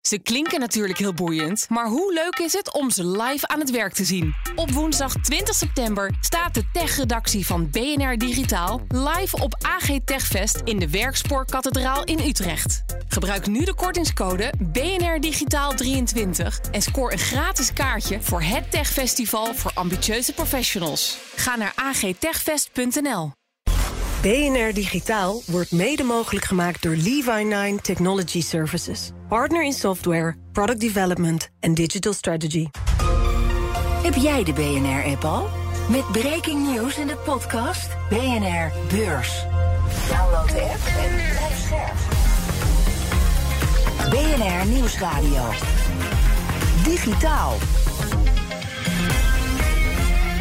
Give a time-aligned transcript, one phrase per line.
[0.00, 3.70] Ze klinken natuurlijk heel boeiend, maar hoe leuk is het om ze live aan het
[3.70, 4.34] werk te zien?
[4.54, 10.78] Op woensdag 20 september staat de tech-redactie van BNR Digitaal live op AG Techfest in
[10.78, 12.82] de Werkspoorkathedraal in Utrecht.
[13.08, 19.54] Gebruik nu de kortingscode BNR Digitaal 23 en scoor een gratis kaartje voor het techfestival
[19.54, 21.18] voor ambitieuze professionals.
[21.34, 23.39] Ga naar agtechfest.nl.
[24.22, 29.10] BNR Digitaal wordt mede mogelijk gemaakt door Levi9 Technology Services.
[29.28, 32.66] Partner in software, product development en digital strategy.
[34.02, 35.48] Heb jij de BNR-app al?
[35.88, 39.44] Met breaking news in de podcast BNR Beurs.
[40.08, 41.98] Download de app en blijf scherp.
[44.10, 45.42] BNR Nieuwsradio.
[46.84, 47.56] Digitaal.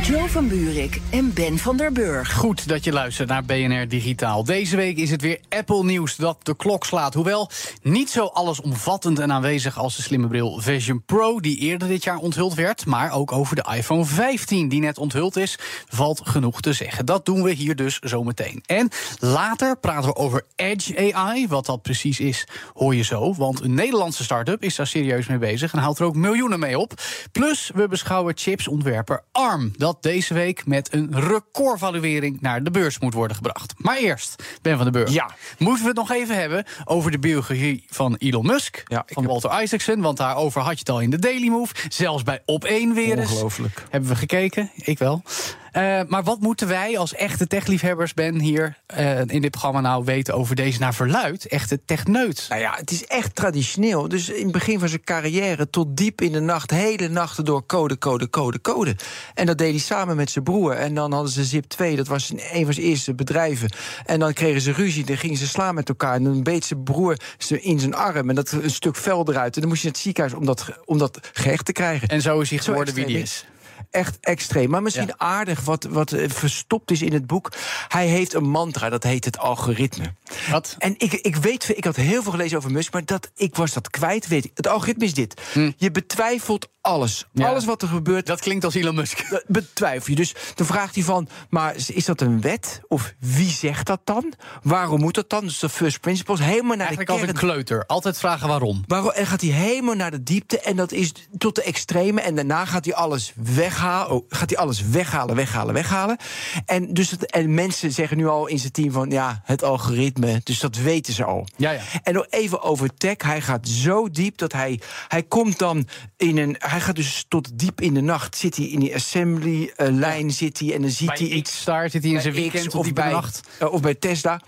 [0.10, 2.34] Joe van Buurik en Ben van der Burg.
[2.34, 4.44] Goed dat je luistert naar BNR Digitaal.
[4.44, 7.14] Deze week is het weer Apple nieuws dat de klok slaat.
[7.14, 7.50] Hoewel
[7.82, 11.40] niet zo allesomvattend en aanwezig als de slimme bril Vision Pro...
[11.40, 12.86] die eerder dit jaar onthuld werd.
[12.86, 17.06] Maar ook over de iPhone 15 die net onthuld is, valt genoeg te zeggen.
[17.06, 18.64] Dat doen we hier dus zometeen.
[18.66, 21.48] En later praten we over Edge AI.
[21.48, 23.34] Wat dat precies is, hoor je zo.
[23.34, 25.74] Want een Nederlandse start-up is daar serieus mee bezig...
[25.74, 26.94] en haalt er ook miljoenen mee op.
[27.32, 29.74] Plus, we beschouwen chipsontwerper ARM...
[29.78, 33.74] dat deze week met een recordvaluering naar de beurs moet worden gebracht.
[33.78, 35.14] Maar eerst, Ben van den Burg.
[35.14, 35.30] Ja.
[35.58, 38.84] Moeten we het nog even hebben over de biografie van Elon Musk?
[38.86, 41.74] Ja, van heb- Walter Isaacson, want daarover had je het al in de Daily Move.
[41.90, 43.32] Zelfs bij Op 1 weer eens.
[43.32, 43.84] Ongelooflijk.
[43.90, 45.24] Hebben we gekeken, ik wel.
[45.72, 50.04] Eh, maar wat moeten wij als echte techliefhebbers, Ben, hier eh, in dit programma nou
[50.04, 52.46] weten over deze naar verluid echte techneut?
[52.50, 54.08] Nou ja, het is echt traditioneel.
[54.08, 57.66] Dus in het begin van zijn carrière tot diep in de nacht, hele nachten door
[57.66, 58.96] code, code, code, code.
[59.34, 60.74] En dat deed hij samen met zijn broer.
[60.74, 63.70] En dan hadden ze Zip 2, dat was een van zijn eerste bedrijven.
[64.06, 66.16] En dan kregen ze ruzie, dan gingen ze slaan met elkaar.
[66.16, 69.56] En dan beet zijn broer ze in zijn arm en dat een stuk vel eruit.
[69.56, 72.08] En dan moest je naar het ziekenhuis om dat, om dat gehecht te krijgen.
[72.08, 73.59] En zo is hij geworden wie die extreem is.
[73.92, 74.70] Echt extreem.
[74.70, 75.14] Maar misschien Ja.
[75.18, 77.52] aardig wat, wat eh, verstopt is in het boek.
[77.88, 80.14] Hij heeft een mantra, dat heet het algoritme.
[80.50, 80.76] Wat?
[80.80, 83.74] En ik, ik weet, ik had heel veel gelezen over Musk, maar dat, ik was
[83.74, 84.28] dat kwijt.
[84.28, 84.52] Weet ik.
[84.54, 85.42] Het algoritme is dit.
[85.78, 87.26] Je betwijfelt alles.
[87.34, 87.48] Ja.
[87.48, 89.44] Alles wat er gebeurt, Dat klinkt als Elon Musk.
[89.48, 90.16] betwijfel je.
[90.16, 92.82] Dus dan vraagt hij van, maar is dat een wet?
[92.88, 94.34] Of wie zegt dat dan?
[94.64, 95.44] Waarom moet dat dan?
[95.44, 97.34] Dus de first principles, helemaal naar Eigenlijk de als kern.
[97.36, 97.86] een kleuter.
[97.86, 98.84] Altijd vragen waarom.
[98.88, 102.22] Waarom, en gaat hij helemaal naar de diepte en dat is tot de extreme.
[102.22, 104.12] En daarna gaat hij alles weghalen.
[104.12, 106.18] Oh, gaat hij alles weghalen, weghalen, weghalen.
[106.66, 110.42] En, dus het, en mensen zeggen nu al in zijn team van ja, het algoritme.
[110.44, 111.48] Dus dat weten ze al.
[111.56, 111.82] Ja, ja.
[112.04, 113.16] En nog even over tech.
[113.18, 114.80] Hij gaat zo diep dat hij.
[115.08, 116.56] Hij komt dan in een.
[116.60, 118.36] Hij gaat dus tot diep in de nacht.
[118.38, 121.52] Zit hij in die assembly eh, lijn zit hij en dan ziet Bij hij iets.
[121.52, 123.48] X-Star zit hij in zijn weekend X of bij, nacht.
[123.60, 124.42] eh, of bij Tesla.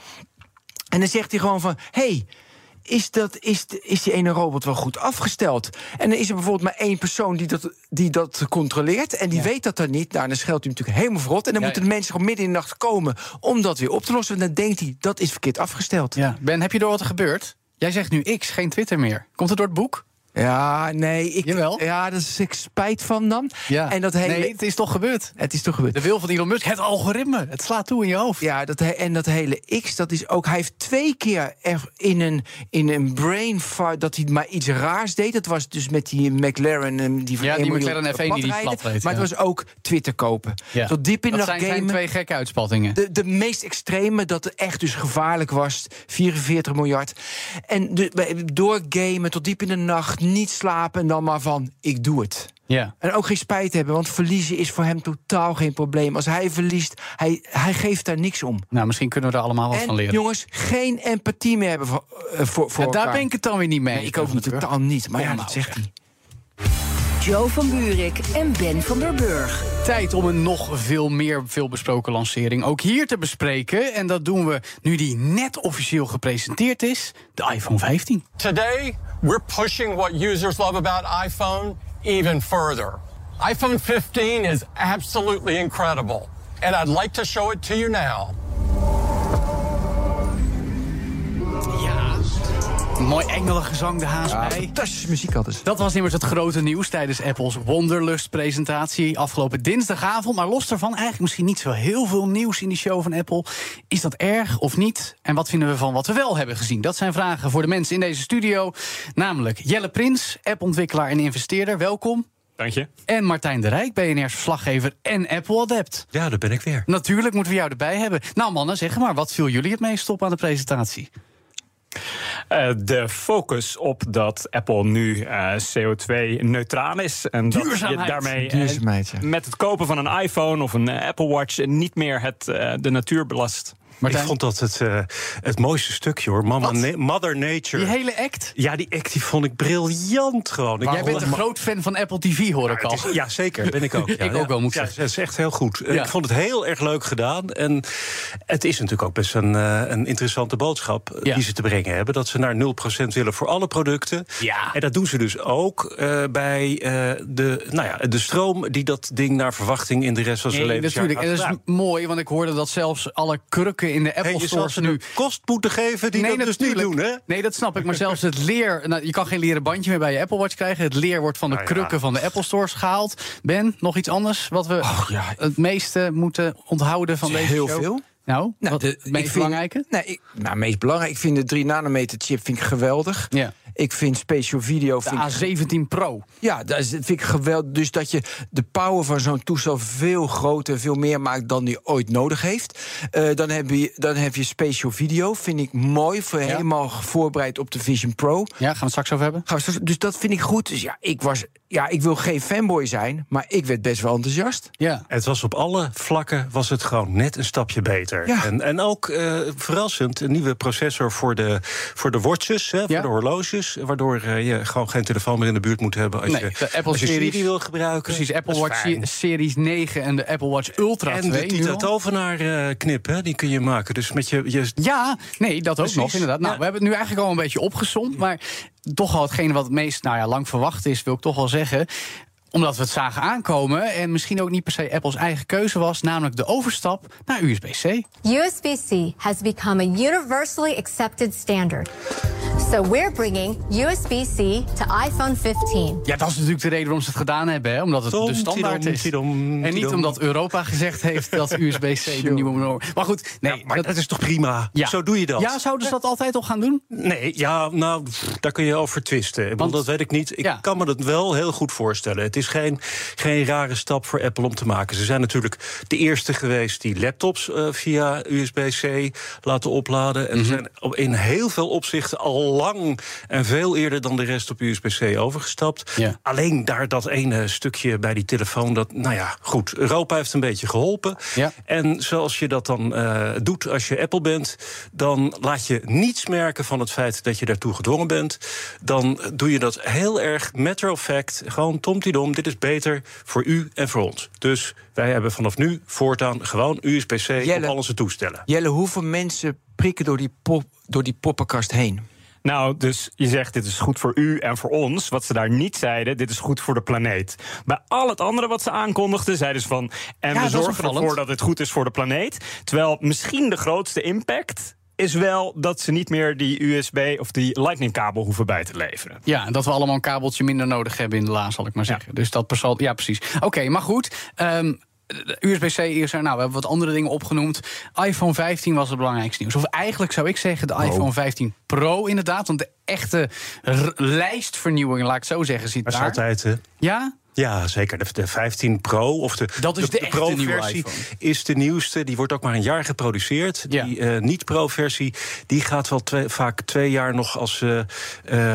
[0.89, 1.77] En dan zegt hij gewoon van...
[1.91, 2.25] hey,
[2.83, 5.69] is, dat, is, is die ene robot wel goed afgesteld?
[5.97, 9.13] En dan is er bijvoorbeeld maar één persoon die dat, die dat controleert...
[9.15, 10.11] en die weet dat dan niet.
[10.13, 11.47] Nou, dan scheldt hij natuurlijk helemaal verrot.
[11.47, 11.89] En dan Ja, moeten ja.
[11.89, 13.15] de mensen gewoon midden in de nacht komen...
[13.39, 14.35] om dat weer op te lossen.
[14.35, 16.15] En dan denkt hij, dat is verkeerd afgesteld.
[16.15, 16.37] Ja.
[16.41, 17.55] Ben, heb je door wat er gebeurt?
[17.77, 19.27] Jij zegt nu X, geen Twitter meer.
[19.35, 20.05] Komt het door het boek?
[20.33, 21.31] Ja, nee.
[21.31, 21.83] Ik, Jawel.
[21.83, 23.49] Ja, daar is ik spijt van dan.
[23.67, 23.91] Ja.
[23.91, 24.37] En dat hele...
[24.37, 25.31] Nee, het is toch gebeurd.
[25.35, 25.93] Het is toch gebeurd.
[25.93, 27.45] De wil van Elon Musk, het algoritme.
[27.49, 28.41] Het slaat toe in je hoofd.
[28.41, 30.45] Ja, dat, en dat hele X, dat is ook.
[30.45, 34.67] Hij heeft twee keer er in een, in een brain fart dat hij maar iets
[34.67, 35.33] raars deed.
[35.33, 36.99] Dat was dus met die McLaren.
[36.99, 39.19] en Die van Ja, die 1 miljoen McLaren F1 die die plat reed, Maar ja.
[39.19, 40.53] het was ook Twitter kopen.
[40.71, 40.87] Ja.
[40.87, 41.95] Tot diep in de dat nacht zijn, zijn gamen.
[41.95, 42.93] twee gekke uitspattingen.
[42.93, 45.87] De, de meest extreme, dat het echt dus gevaarlijk was.
[46.07, 47.13] 44 miljard.
[47.65, 51.71] En de, door gamen tot diep in de nacht, niet slapen en dan maar van,
[51.81, 52.53] ik doe het.
[52.65, 52.95] Ja.
[52.99, 56.15] En ook geen spijt hebben, want verliezen is voor hem totaal geen probleem.
[56.15, 58.59] Als hij verliest, hij, hij geeft daar niks om.
[58.69, 60.13] Nou, misschien kunnen we er allemaal wat van En leren.
[60.13, 63.57] jongens, geen empathie meer hebben voor, eh, voor, voor Ja, daar ben ik het dan
[63.57, 63.95] weer niet mee.
[63.95, 65.09] Nee, ik ook niet, totaal niet.
[65.09, 65.75] Maar ja, dat zegt zeg.
[66.55, 66.90] hij.
[67.21, 69.63] Joe van Buurik en Ben van der Burg.
[69.83, 73.93] Tijd om een nog veel meer veelbesproken lancering ook hier te bespreken.
[73.93, 78.25] En dat doen we nu die net officieel gepresenteerd is, de iPhone 15.
[78.35, 82.99] Today, we're pushing what users love about iPhone even further.
[83.49, 86.27] iPhone 15 is absolutely incredible,
[86.59, 88.40] and I'd like to show it to you now.
[93.01, 94.49] Mooi engelengezang de haas bij.
[94.51, 95.63] Fantastische muziek hadden ze.
[95.63, 100.35] Dat was immers het grote nieuws tijdens Apple's Wonderlust-presentatie afgelopen dinsdagavond.
[100.35, 103.45] Maar los daarvan eigenlijk misschien niet zo heel veel nieuws in die show van Apple.
[103.87, 105.15] Is dat erg of niet?
[105.21, 106.81] En wat vinden we van wat we wel hebben gezien?
[106.81, 108.71] Dat zijn vragen voor de mensen in deze studio.
[109.13, 111.77] Namelijk Jelle Prins, appontwikkelaar en investeerder.
[111.77, 112.25] Welkom.
[112.55, 112.87] Dank je.
[113.05, 116.05] En Martijn de Rijk, BNR's verslaggever en Apple-adept.
[116.09, 116.83] Ja, daar ben ik weer.
[116.85, 118.19] Natuurlijk moeten we jou erbij hebben.
[118.33, 121.09] Nou mannen, zeg maar, wat viel jullie het meest op aan de presentatie?
[122.51, 127.29] Uh, de focus op dat Apple nu uh, CO2-neutraal is.
[127.29, 129.27] En dat je daarmee Duurzaamheid, ja.
[129.27, 132.45] met het kopen van een iPhone of een Apple Watch niet meer het,
[132.81, 133.75] de natuur belast.
[134.01, 134.21] Martijn?
[134.21, 134.99] Ik vond dat het, uh,
[135.41, 136.45] het mooiste stukje hoor.
[136.45, 137.83] Mama na Mother Nature.
[137.83, 138.51] Die hele act?
[138.55, 140.79] Ja, die act die vond ik briljant gewoon.
[140.79, 142.93] Jij bent een groot fan van Apple TV, hoor ik al.
[142.93, 143.69] Is, ja, zeker.
[143.69, 144.09] Ben ik ook.
[144.21, 145.01] Ja, ik ook wel, moet ja, zeggen.
[145.01, 145.87] Het is echt heel goed.
[145.87, 147.49] Ik vond het heel erg leuk gedaan.
[147.49, 147.83] En
[148.45, 152.13] het is natuurlijk ook best een, uh, een interessante boodschap die ze te brengen hebben.
[152.13, 154.25] Dat ze naar 0% willen voor alle producten.
[154.39, 154.73] Ja.
[154.73, 156.75] En dat doen ze dus ook uh, bij
[157.27, 160.67] de, nou ja, de stroom die dat ding naar verwachting in de rest van zijn
[160.67, 161.01] nee, leven.
[161.01, 161.21] Natuurlijk.
[161.21, 163.39] En dat is mooi, want ik hoorde dat zelfs alle
[163.93, 167.15] in de Apple hey, nu kost moeten geven die nee, dat dus niet doen, hè?
[167.25, 167.83] Nee, dat snap ik.
[167.83, 168.81] Maar zelfs het leer...
[168.85, 170.83] Nou, je kan geen leren bandje meer bij je Apple Watch krijgen.
[170.83, 173.21] Het leer wordt van de Nou krukken van de Apple Stores gehaald.
[173.41, 175.33] Ben, nog iets anders wat we Oh, ja.
[175.37, 177.81] het meeste moeten onthouden van deze Heel show?
[177.81, 177.99] veel.
[178.25, 179.85] Nou, Nou, wat de, het meest belangrijke?
[179.89, 181.11] Nee, ik, nou, meest belangrijk.
[181.11, 183.27] Ik vind de 3 nanometer chip vind ik geweldig.
[183.29, 183.53] Ja.
[183.81, 184.99] Ik vind spatial video.
[184.99, 186.21] De Vind ik, A17 Pro.
[186.39, 187.71] ja, dat vind ik geweldig.
[187.71, 191.85] Dus dat je de power van zo'n toestel veel groter, veel meer maakt dan die
[191.85, 192.79] ooit nodig heeft.
[193.11, 195.33] Eh, dan, heb je, dan heb je spatial video.
[195.33, 196.21] Vind ik mooi.
[196.21, 198.43] Voor helemaal voorbereid op de Vision Pro.
[198.57, 199.41] Ja, gaan we het straks over hebben?
[199.45, 200.67] Gaan we straks- Dus dat vind ik goed.
[200.69, 201.43] Dus ja, ik was.
[201.71, 204.69] Ja, ik wil geen fanboy zijn, maar ik werd best wel enthousiast.
[204.71, 205.03] Ja.
[205.07, 208.27] Het was op alle vlakken was het gewoon net een stapje beter.
[208.27, 208.45] Ja.
[208.45, 211.59] En, en ook eh, verrassend, een nieuwe processor voor de,
[211.93, 213.01] voor de watches, hè, voor Ja.
[213.01, 213.77] de horloges.
[213.81, 216.49] Waardoor eh, je gewoon geen telefoon meer in de buurt moet hebben als Nee, je,
[216.59, 218.01] de Apple als je series- Siri wil gebruiken.
[218.13, 219.07] Precies, Apple Watch fijn.
[219.07, 221.31] Series 9 en de Apple Watch Ultra En 2.
[221.47, 221.77] de nu Tita al.
[221.77, 223.93] Tovenaar eh, knip, hè, die kun je maken.
[223.93, 225.95] Dus met je, je Ja, nee, dat ook Precies.
[225.95, 226.39] nog, inderdaad.
[226.39, 226.57] Nou, Ja.
[226.57, 228.17] we hebben het nu eigenlijk al een beetje opgezond.
[228.17, 228.39] Maar
[228.93, 231.47] toch al hetgene wat het meest nou ja, lang verwacht is, wil ik toch wel
[231.47, 231.85] zeggen
[232.51, 236.01] omdat we het zagen aankomen en misschien ook niet per se Apples eigen keuze was,
[236.01, 238.03] namelijk de overstap naar USB-C.
[238.23, 241.89] USB-C has become a universally accepted standard.
[242.71, 244.37] So we're bringing USB-C
[244.77, 245.99] to iPhone 15.
[246.03, 247.81] Ja, dat is natuurlijk de reden waarom ze het gedaan hebben, hè?
[247.81, 249.01] omdat het Tom, de standaard tidom, is.
[249.01, 253.57] tidom, en niet omdat Europa gezegd heeft dat USB-C de nieuwe norm Maar goed, nee,
[253.57, 254.69] Ja, maar dat, is toch prima?
[254.73, 254.87] ja.
[254.87, 255.41] Zo doe je dat.
[255.41, 256.81] Ja, zouden ze dat altijd al gaan doen?
[256.87, 258.05] Nee, ja, nou,
[258.39, 259.57] daar kun je over twisten.
[259.57, 260.37] Want- dat weet ik niet.
[260.37, 260.57] Ik Ja.
[260.61, 262.23] kan me dat wel heel goed voorstellen.
[262.23, 262.79] Het is geen,
[263.15, 264.95] geen rare stap voor Apple om te maken.
[264.95, 265.57] Ze zijn natuurlijk
[265.87, 270.23] de eerste geweest die laptops eh, via USB-C laten opladen.
[270.23, 270.31] Mhm.
[270.31, 274.23] En ze zijn op- in heel veel opzichten al lang en veel eerder dan de
[274.23, 275.91] rest op USB-C overgestapt.
[275.95, 276.19] Ja.
[276.21, 279.73] Alleen daar dat ene stukje bij die telefoon, dat, nou ja, goed.
[279.77, 281.15] Europa heeft een beetje geholpen.
[281.35, 281.51] Ja.
[281.65, 284.55] En zoals je dat dan eh, doet als je Apple bent,
[284.91, 288.37] dan laat je niets merken van het feit dat je daartoe gedwongen bent.
[288.81, 291.43] Dan doe je dat heel erg matter of fact.
[291.45, 294.29] Gewoon tomtidom, dit is beter voor u en voor ons.
[294.37, 298.41] Dus wij hebben vanaf nu voortaan gewoon USB-C op al onze toestellen.
[298.45, 301.99] Jelle, hoeveel mensen prikken door die, pop, door die poppenkast heen?
[302.41, 305.09] Nou, dus je zegt dit is goed voor u en voor ons.
[305.09, 307.35] Wat ze daar niet zeiden, dit is goed voor de planeet.
[307.65, 309.91] Bij al het andere wat ze aankondigden, zeiden ze van...
[310.19, 312.37] en Ja, we zorgen ervoor dat het goed is voor de planeet.
[312.63, 317.61] Terwijl misschien de grootste impact is wel dat ze niet meer die USB of die
[317.61, 319.17] Lightning-kabel hoeven bij te leveren.
[319.23, 321.73] Ja, en dat we allemaal een kabeltje minder nodig hebben in de la, zal ik
[321.73, 322.15] maar zeggen.
[322.15, 323.19] Dus dat persoon, ja, precies.
[323.39, 324.29] Oké, maar goed.
[324.35, 324.73] ehm,
[325.39, 326.21] USB-C is er.
[326.21, 327.59] Nou, we hebben wat andere dingen opgenoemd.
[328.03, 329.55] iPhone 15 was het belangrijkste nieuws.
[329.55, 332.47] Of eigenlijk zou ik zeggen de iPhone 15 Pro inderdaad.
[332.47, 333.29] Want de echte
[333.95, 336.07] lijstvernieuwing, laat ik het zo zeggen, zit Dat is daar.
[336.07, 336.53] altijd, hè?
[336.79, 337.15] Ja?
[337.33, 337.97] Ja, zeker.
[337.97, 340.83] De, de 15 Pro of de, Dat is de nieuwe Pro-versie
[341.17, 342.03] is de nieuwste.
[342.03, 343.65] Die wordt ook maar een jaar geproduceerd.
[343.69, 343.83] Ja.
[343.83, 345.13] Die eh, niet-Pro-versie
[345.45, 347.79] die gaat wel twee- vaak twee jaar nog als eh,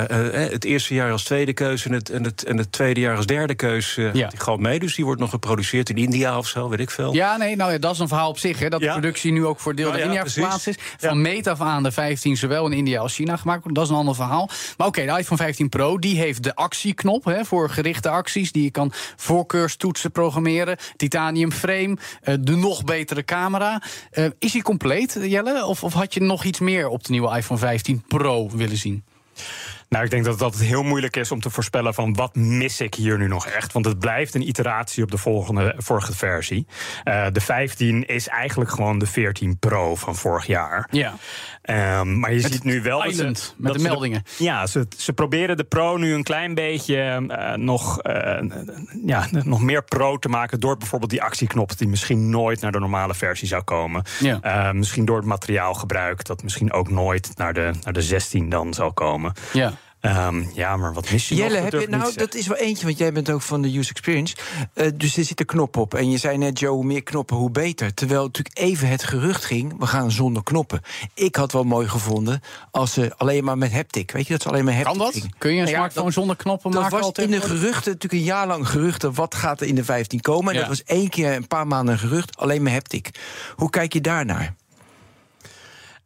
[0.04, 3.16] eh, het eerste jaar als tweede keuze en het, en het, en het tweede jaar
[3.16, 4.30] als derde keuze Ja.
[4.36, 4.78] gewoon mee.
[4.78, 7.14] Dus die wordt nog geproduceerd in India of zo, weet ik veel.
[7.14, 8.58] Ja, nee, nou ja, dat is een verhaal op zich.
[8.58, 8.86] Hè, dat Ja.
[8.94, 10.76] de productie nu ook voor deel Nou in ja, India verplaatst is.
[10.98, 13.76] Van meet af aan de 15 zowel in India als China gemaakt wordt.
[13.76, 14.50] Dat is een ander verhaal.
[14.76, 18.52] Maar oké, de iPhone 15 Pro die heeft de actieknop hè, voor gerichte acties.
[18.52, 20.76] Die je kan voorkeurstoetsen programmeren.
[20.96, 23.82] Titanium frame, eh, de nog betere camera.
[24.10, 25.64] Eh, is hij compleet, Jelle?
[25.64, 29.04] Of, of had je nog iets meer op de nieuwe iPhone 15 Pro willen zien?
[29.88, 32.80] Nou, ik denk dat het altijd heel moeilijk is om te voorspellen van wat mis
[32.80, 33.72] ik hier nu nog echt.
[33.72, 36.66] Want het blijft een iteratie op de volgende, vorige versie.
[37.04, 40.88] Eh, de 15 is eigenlijk gewoon de 14 Pro van vorig jaar.
[40.90, 41.14] Ja.
[41.62, 44.22] Ehm, maar je Met ziet nu wel dat ze- Island, met dat de meldingen.
[44.38, 46.96] ja, ze, ze proberen de Pro nu een klein beetje
[47.28, 48.42] eh, nog, eh,
[49.06, 50.60] ja, nog meer Pro te maken...
[50.60, 54.04] door bijvoorbeeld die actieknop die misschien nooit naar de normale versie zou komen.
[54.20, 54.72] Ja.
[54.72, 58.92] Misschien door het materiaalgebruik dat misschien ook nooit naar de, naar de 16 dan zal
[58.92, 59.32] komen.
[59.52, 59.72] Ja.
[60.06, 61.70] Ehm, ja, maar wat mis je Jelle, nog?
[61.70, 64.36] heb je, nou, dat is wel eentje, want jij bent ook van de user experience.
[64.74, 65.94] Eh, dus er zit een knop op.
[65.94, 67.94] En je zei net, Joe, hoe meer knoppen, hoe beter.
[67.94, 70.80] Terwijl natuurlijk even het gerucht ging, we gaan zonder knoppen.
[71.14, 74.10] Ik had wel mooi gevonden als ze alleen maar met haptic.
[74.10, 75.26] Weet je, dat ze alleen maar haptic Kan dat?
[75.38, 76.96] Kun je een Nou ja, smartphone dat- zonder knoppen Dat maken?
[76.98, 79.14] was al in de geruchten, natuurlijk een jaar lang geruchten...
[79.14, 80.48] wat gaat er in de 15 komen.
[80.48, 80.60] En Ja.
[80.60, 83.10] dat was één keer, een paar maanden een gerucht, alleen maar haptic.
[83.56, 84.54] Hoe kijk je daarnaar?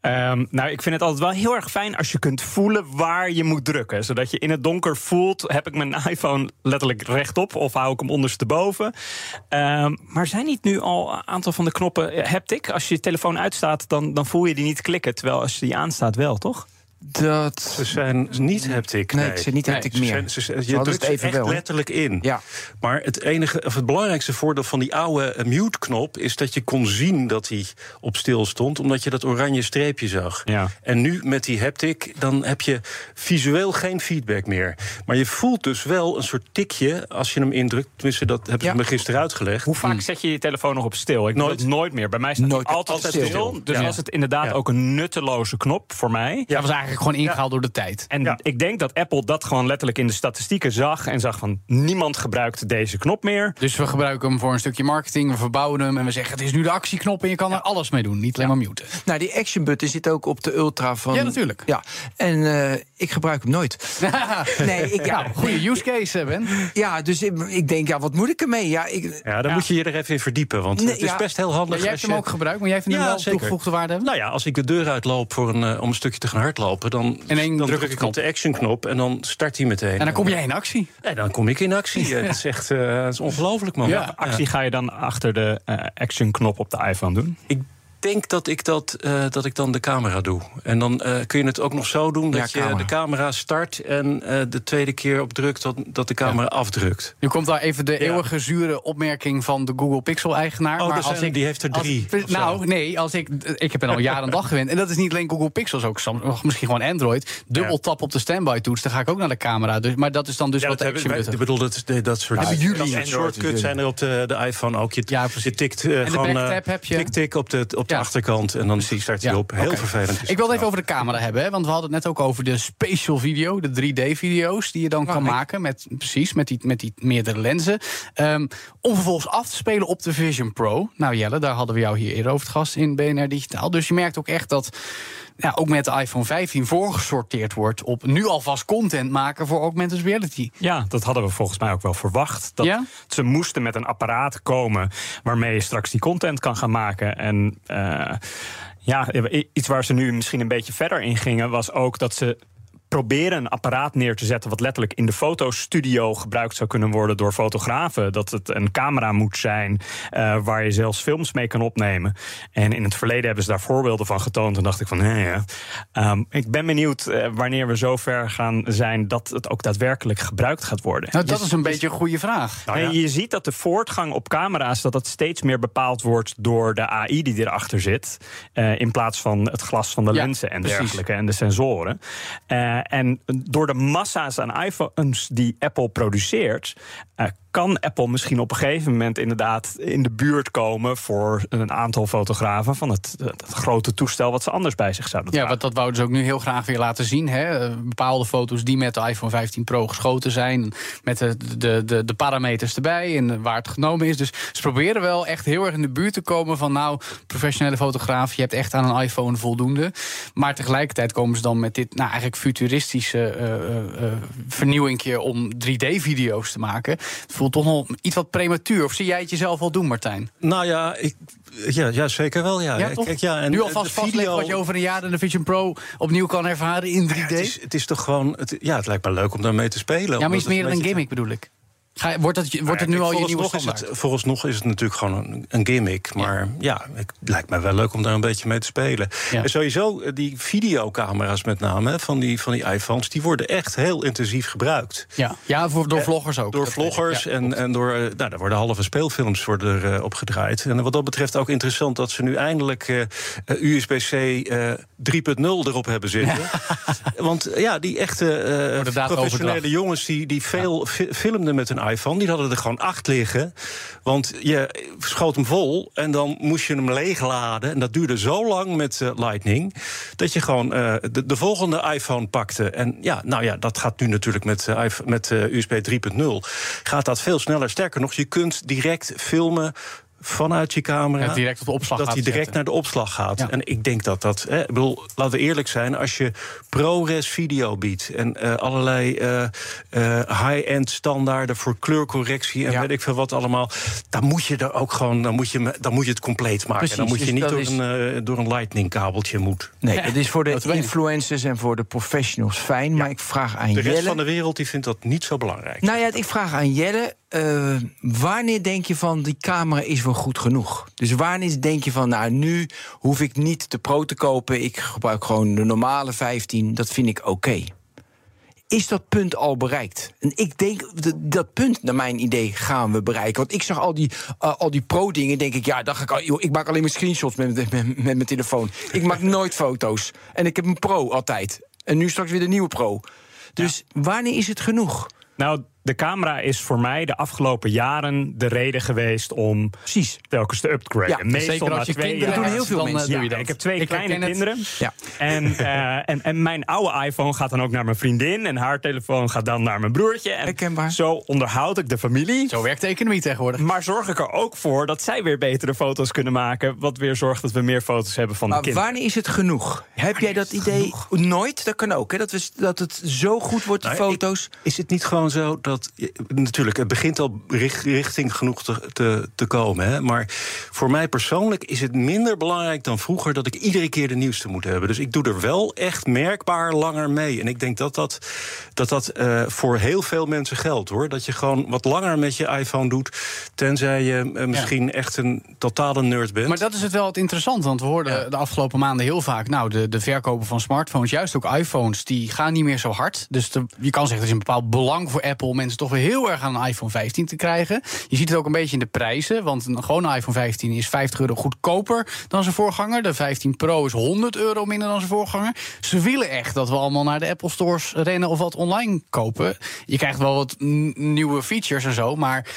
[0.00, 3.30] Ehm, nou, ik vind het altijd wel heel erg fijn als je kunt voelen waar
[3.30, 4.04] je moet drukken.
[4.04, 7.57] Zodat je in het donker voelt, heb ik mijn iPhone letterlijk rechtop...
[7.57, 8.95] of hou ik hem ondersteboven.
[9.49, 12.71] Ehm maar zijn niet nu al een aantal van de knoppen eh, haptic?
[12.71, 15.14] Als je je telefoon uitstaat, dan, dan voel je die niet klikken.
[15.14, 16.66] Terwijl als je die aanstaat wel, toch?
[17.02, 17.61] Dat...
[17.62, 19.12] Ze zijn niet haptic.
[19.12, 20.09] Nee, ze zijn niet haptic ze meer.
[20.09, 21.52] zijn- ze- ze- Ze je drukt het ze even echt wel, hè?
[21.52, 22.19] letterlijk in.
[22.23, 22.40] Ja.
[22.80, 26.61] Maar het enige, of het belangrijkste voordeel van die oude eh, mute-knop is dat je
[26.61, 27.64] kon zien dat hij
[28.00, 30.42] op stil stond, omdat je dat oranje streepje zag.
[30.45, 30.69] Ja.
[30.83, 32.80] En nu met die haptic, dan heb je
[33.14, 34.75] visueel geen feedback meer.
[35.07, 37.88] Maar je voelt dus wel een soort tikje als je hem indrukt.
[37.97, 38.71] Tenminste, dat heb Ja.
[38.71, 39.64] je me gisteren uitgelegd.
[39.64, 41.28] Hoe vaak zet je je telefoon nog op stil?
[41.28, 41.59] Ik doe Nooit.
[41.59, 42.09] dat nooit meer.
[42.09, 42.66] Bij mij staat Nooit.
[42.66, 43.26] altijd, Altijd stil.
[43.26, 43.61] stil.
[43.64, 43.83] Dus Ja.
[43.83, 44.52] was het inderdaad Ja.
[44.52, 46.45] ook een nutteloze knop voor mij.
[46.47, 48.04] Dat was eigenlijk gewoon ingehaald door de tijd.
[48.09, 48.38] En Ja.
[48.42, 51.06] ik denk dat Apple dat gewoon letterlijk in de statistieken zag.
[51.06, 53.54] En zag van niemand gebruikt deze knop meer.
[53.59, 56.42] Dus we gebruiken hem voor een stukje marketing, we verbouwen hem en we zeggen het
[56.42, 58.85] is nu de actieknop en je kan er alles mee doen, niet alleen maar muten.
[59.04, 61.14] Nou, die action button zit ook op de Ultra van...
[61.14, 61.62] Ja, natuurlijk.
[61.66, 61.82] Ja,
[62.16, 63.76] en eh, ik gebruik hem nooit.
[64.59, 66.47] Nee, ik, ja, Nou, goede use case, Ben.
[66.73, 68.68] ja, dus ik, ik denk, ja, wat moet ik ermee?
[68.68, 69.56] Ja, ik, Ja, dan Ja.
[69.56, 70.62] moet je je er even in verdiepen.
[70.62, 71.16] Want Nee, het is ja.
[71.16, 71.76] best heel handig.
[71.78, 73.30] jij hebt als hem je- ook gebruikt, maar jij vindt hem wel zeker.
[73.32, 74.06] toegevoegde waarde hebben?
[74.12, 76.40] Nou ja, als ik de deur uitloop voor een, eh, om een stukje te gaan
[76.40, 79.18] hardlopen, dan, En één dan druk op druk de ik op de action-knop en dan
[79.20, 79.99] start hij meteen.
[79.99, 80.88] En dan kom jij in actie.
[81.00, 82.16] En dan kom ik in actie.
[82.16, 83.88] Eh, Dat is echt eh, dat is ongelooflijk, man.
[83.88, 84.12] Ja.
[84.16, 87.37] Actie ga je dan achter de eh, action-knop op de iPhone doen.
[87.46, 87.58] Ik
[88.00, 90.40] denk dat ik, dat, eh, dat ik dan de camera doe.
[90.62, 92.76] En dan eh, kun je het ook nog zo doen dat Ja, je camera.
[92.76, 97.14] de camera start en eh, de tweede keer op drukt dat, dat de camera afdrukt.
[97.19, 97.99] Nu komt daar even de Ja.
[97.99, 100.80] eeuwige zure opmerking van de Google Pixel-eigenaar.
[100.80, 103.83] Oh, maar als zijn- ik, die heeft er drie, nou, nee, als ik, ik heb
[103.83, 104.71] er al jaren en dag gewend.
[104.71, 107.42] En dat is niet alleen Google Pixels, ook Sam- misschien gewoon Android.
[107.47, 109.80] Dubbel tap op de standby-toets, dan ga ik ook naar de camera.
[109.80, 112.59] Dus, maar dat is dan dus wat hebben, wij- ik bedoel, dat, dat soort, Hebben
[112.59, 114.92] jullie dat soort zijn er op de, de iPhone ook.
[114.92, 115.45] Je, Ja, precies.
[115.45, 116.97] je tikt de gewoon backtap heb je.
[116.97, 119.50] tik-tik op de, op de achterkant en dan start hij op.
[119.54, 120.30] Heel vervelend.
[120.30, 122.20] Ik wil het even over de camera hebben, hè, want we hadden het net ook
[122.20, 126.59] over de spatial video, de 3D-video's die je dan kan maken met precies met die,
[126.62, 127.78] met die meerdere lenzen,
[128.14, 128.47] Ehm,
[128.80, 130.90] om vervolgens af te spelen op de Vision Pro.
[130.97, 133.70] Nou Jelle, daar hadden we jou hier eerder over het gast in BNR Digitaal.
[133.70, 134.76] Dus je merkt ook echt dat
[135.40, 140.00] ja, ook met de iPhone 15 voorgesorteerd wordt op nu alvast content maken voor augmented
[140.00, 140.50] reality.
[140.59, 142.50] Ja, dat hadden we volgens mij ook wel verwacht.
[142.54, 142.85] Dat Ja?
[143.06, 144.90] ze moesten met een apparaat komen
[145.23, 147.16] waarmee je straks die content kan gaan maken.
[147.16, 148.14] En eh,
[148.78, 149.12] ja,
[149.52, 152.38] iets waar ze nu misschien een beetje verder in gingen, was ook dat ze
[152.94, 157.16] proberen een apparaat neer te zetten wat letterlijk in de fotostudio gebruikt zou kunnen worden
[157.16, 158.12] door fotografen.
[158.12, 159.78] Dat het een camera moet zijn
[160.11, 162.14] eh, waar je zelfs films mee kan opnemen.
[162.52, 164.56] En in het verleden hebben ze daar voorbeelden van getoond.
[164.56, 165.44] En dacht ik van, nee, ja.
[165.92, 170.18] Ehm, ik ben benieuwd eh, wanneer we zo ver gaan zijn dat het ook daadwerkelijk
[170.18, 171.09] gebruikt gaat worden.
[171.12, 172.64] Nou, dat Je- is een beetje een goede vraag.
[172.66, 176.75] Nee, Je ziet dat de voortgang op camera's dat dat steeds meer bepaald wordt door
[176.75, 178.18] de AI die erachter zit.
[178.52, 180.78] eh, in plaats van het glas van de Ja, lenzen en precies.
[180.78, 182.00] dergelijke en de sensoren.
[182.82, 186.76] Eh, en door de massa's aan iPhones die Apple produceert.
[187.50, 191.73] Eh, kan Apple misschien op een gegeven moment inderdaad in de buurt komen voor een
[191.73, 195.59] aantal fotografen van het, het grote toestel wat ze anders bij zich zouden Ja, dragen.
[195.59, 197.28] want dat wouden ze ook nu heel graag weer laten zien.
[197.28, 197.59] Hè?
[197.59, 200.73] Eh, Bepaalde foto's die met de iPhone 15 Pro geschoten zijn.
[201.02, 204.16] Met de, de, de, de parameters erbij en waar het genomen is.
[204.16, 206.73] Dus ze proberen wel echt heel erg in de buurt te komen van...
[206.73, 209.92] nou, professionele fotograaf, je hebt echt aan een iPhone voldoende.
[210.35, 214.12] Maar tegelijkertijd komen ze dan met dit nou, eigenlijk futuristische eh eh, eh,
[214.49, 215.21] vernieuwingje...
[215.21, 216.97] om 3D-video's te maken.
[217.40, 218.85] Voelt toch nog iets wat prematuur.
[218.85, 220.30] Of zie jij het jezelf al doen, Martijn?
[220.38, 221.16] Nou ja, ik,
[221.68, 222.61] ja, ja zeker wel.
[222.61, 222.92] Ja.
[222.94, 225.18] Kijk, ja, en nu de alvast vastleggen video- wat je over een jaar in de
[225.18, 227.16] Vision Pro opnieuw kan ervaren in 3D?
[227.16, 228.35] Ja, het, is, het is toch gewoon.
[228.38, 230.18] Het, ja, het lijkt me leuk om daarmee te spelen.
[230.18, 231.50] Ja, maar het meer een dan een gimmick bedoel ik?
[231.94, 233.82] Ga, wordt het, wordt het nu al je nieuwe standaard?
[233.82, 236.14] Is het, vooralsnog is het natuurlijk gewoon een, een gimmick.
[236.14, 239.09] Maar ja, het lijkt me wel leuk om daar een beetje mee te spelen.
[239.30, 239.42] Ja.
[239.42, 243.09] En sowieso, eh, die videocamera's met name van, die, van die iPhones...
[243.09, 245.06] die worden echt heel intensief gebruikt.
[245.14, 246.52] Ja, ja voor, door vloggers ook.
[246.52, 247.92] Door vloggers en, en door.
[247.92, 250.64] eh, Nou, daar worden halve speelfilms worden er, eh, op gedraaid.
[250.64, 253.06] En wat dat betreft ook interessant dat ze nu eindelijk eh, eh,
[253.61, 254.12] USB-C
[254.49, 256.38] eh 3.0 erop hebben zitten.
[257.16, 259.68] Want eh, ja, die echte eh, professionele overdracht.
[259.70, 262.18] jongens die, die veel fi- filmden met iPhone.
[262.18, 263.54] Die hadden er gewoon acht liggen.
[264.02, 267.70] Want je schoot hem vol en dan moest je hem leegladen.
[267.70, 269.75] En dat duurde zo lang met uh, Lightning...
[270.16, 272.70] dat je gewoon de, de, volgende iPhone pakte.
[272.70, 276.22] En ja, nou ja, dat gaat nu natuurlijk met, uh, met USB 3.0.
[276.82, 277.70] Gaat dat veel sneller.
[277.70, 279.72] Sterker nog, je kunt direct filmen
[280.21, 281.25] vanuit je camera.
[281.25, 282.55] Ja, direct op de opslag dat gaat hij direct zetten.
[282.65, 283.39] naar de opslag gaat.
[283.39, 283.50] Ja.
[283.50, 284.47] En ik denk dat dat.
[284.49, 285.97] Hè, ik bedoel, laten we eerlijk zijn.
[285.97, 286.31] Als je
[286.69, 288.09] ProRes video biedt.
[288.17, 289.43] en uh, allerlei uh,
[289.91, 292.67] uh, high-end standaarden voor kleurcorrectie.
[292.67, 292.81] en Ja.
[292.81, 293.71] weet ik veel wat allemaal.
[294.09, 295.23] dan moet je er ook gewoon.
[295.23, 296.77] dan moet je, dan moet je het compleet maken.
[296.79, 299.71] Precies, dan moet je dus niet dat door, is- een, uh, door een lightning-kabeltje moet.
[299.79, 302.97] Nee, dat is voor de influencers en voor de professionals fijn.
[302.97, 304.09] Maar ik vraag aan De rest Jelle.
[304.09, 305.81] van de wereld die vindt dat niet zo belangrijk.
[305.81, 307.15] Nou ja, ik vraag aan Jelle.
[307.30, 310.88] Eh, wanneer denk je van die camera is wel goed genoeg?
[310.94, 314.62] Dus wanneer denk je van, nou nu hoef ik niet de Pro te kopen.
[314.62, 316.75] Ik gebruik gewoon de normale 15.
[316.75, 317.64] Dat vind ik oké.
[318.68, 320.12] Is dat punt al bereikt?
[320.18, 323.37] En ik denk dat, dat punt, naar mijn idee, gaan we bereiken.
[323.37, 324.10] Want ik zag al die,
[324.40, 326.90] uh, al die pro-dingen, denk ik, ja, ga ik, al, joh, ik maak alleen maar
[326.90, 328.70] screenshots met, met, met, met mijn telefoon.
[328.92, 330.10] Ik maak nooit foto's.
[330.32, 331.60] En ik heb een pro altijd.
[331.84, 333.00] En nu straks weer de nieuwe pro.
[333.52, 335.06] Dus wanneer is het genoeg?
[335.37, 340.18] Nou, de camera is voor mij de afgelopen jaren de reden geweest om Precies.
[340.28, 341.08] telkens te upgraden.
[341.18, 342.42] Ja, Meestal Zeker als je twee kinderen jaar.
[342.44, 343.06] doen heel veel dan, mensen.
[343.08, 343.38] doe Ja, je dat.
[343.38, 344.58] ik heb twee Ik kleine kinderen.
[344.78, 344.92] Ja.
[345.18, 348.46] En, eh, en, en mijn oude iPhone gaat dan ook naar mijn vriendin.
[348.46, 350.32] En haar telefoon gaat dan naar mijn broertje.
[350.32, 350.90] En Herkenbaar.
[350.92, 352.49] zo onderhoud ik de familie.
[352.49, 353.60] Zo werkt de economie tegenwoordig.
[353.60, 356.75] Maar zorg ik er ook voor dat zij weer betere foto's kunnen maken.
[356.78, 358.87] Wat weer zorgt dat we meer foto's hebben van de Maar kinderen.
[358.88, 359.84] wanneer is het genoeg?
[359.94, 361.64] Heb jij dat idee nooit?
[361.64, 362.18] Dat kan ook, hè?
[362.18, 364.44] Dat, we, dat het zo goed wordt, de Nou, foto's.
[364.46, 365.70] ik- is het niet gewoon zo dat.
[366.29, 369.87] Natuurlijk, het begint al richt- richting genoeg te, te, te komen.
[369.89, 370.00] Hè?
[370.00, 370.25] Maar
[370.71, 374.49] voor mij persoonlijk is het minder belangrijk dan vroeger dat ik iedere keer de nieuwste
[374.49, 374.89] moet hebben.
[374.89, 377.41] Dus ik doe er wel echt merkbaar langer mee.
[377.41, 378.19] En ik denk dat dat,
[378.75, 381.09] dat, dat eh, voor heel veel mensen geldt hoor.
[381.09, 383.17] Dat je gewoon wat langer met je iPhone doet.
[383.55, 386.49] Tenzij je eh, misschien echt een totale nerd bent.
[386.49, 389.49] Maar dat is het wel het interessant, want we hoorden de afgelopen maanden heel vaak...
[389.49, 393.27] nou, de, de verkopen van smartphones, juist ook iPhones, die gaan niet meer zo hard.
[393.29, 395.55] Dus de- je kan zeggen, er is een bepaald belang voor Apple...
[395.61, 397.83] mensen toch weer heel erg aan een iPhone 15 te krijgen.
[398.09, 400.88] Je ziet het ook een beetje in de prijzen, want een gewone iPhone 15 is
[400.88, 403.02] 50 euro goedkoper dan zijn voorganger.
[403.02, 405.57] De 15 Pro is 100 euro minder dan zijn voorganger.
[405.81, 409.57] Ze willen echt dat we allemaal naar de Apple stores rennen of wat online kopen.
[409.85, 412.49] Je krijgt wel wat nieuwe features en zo, maar...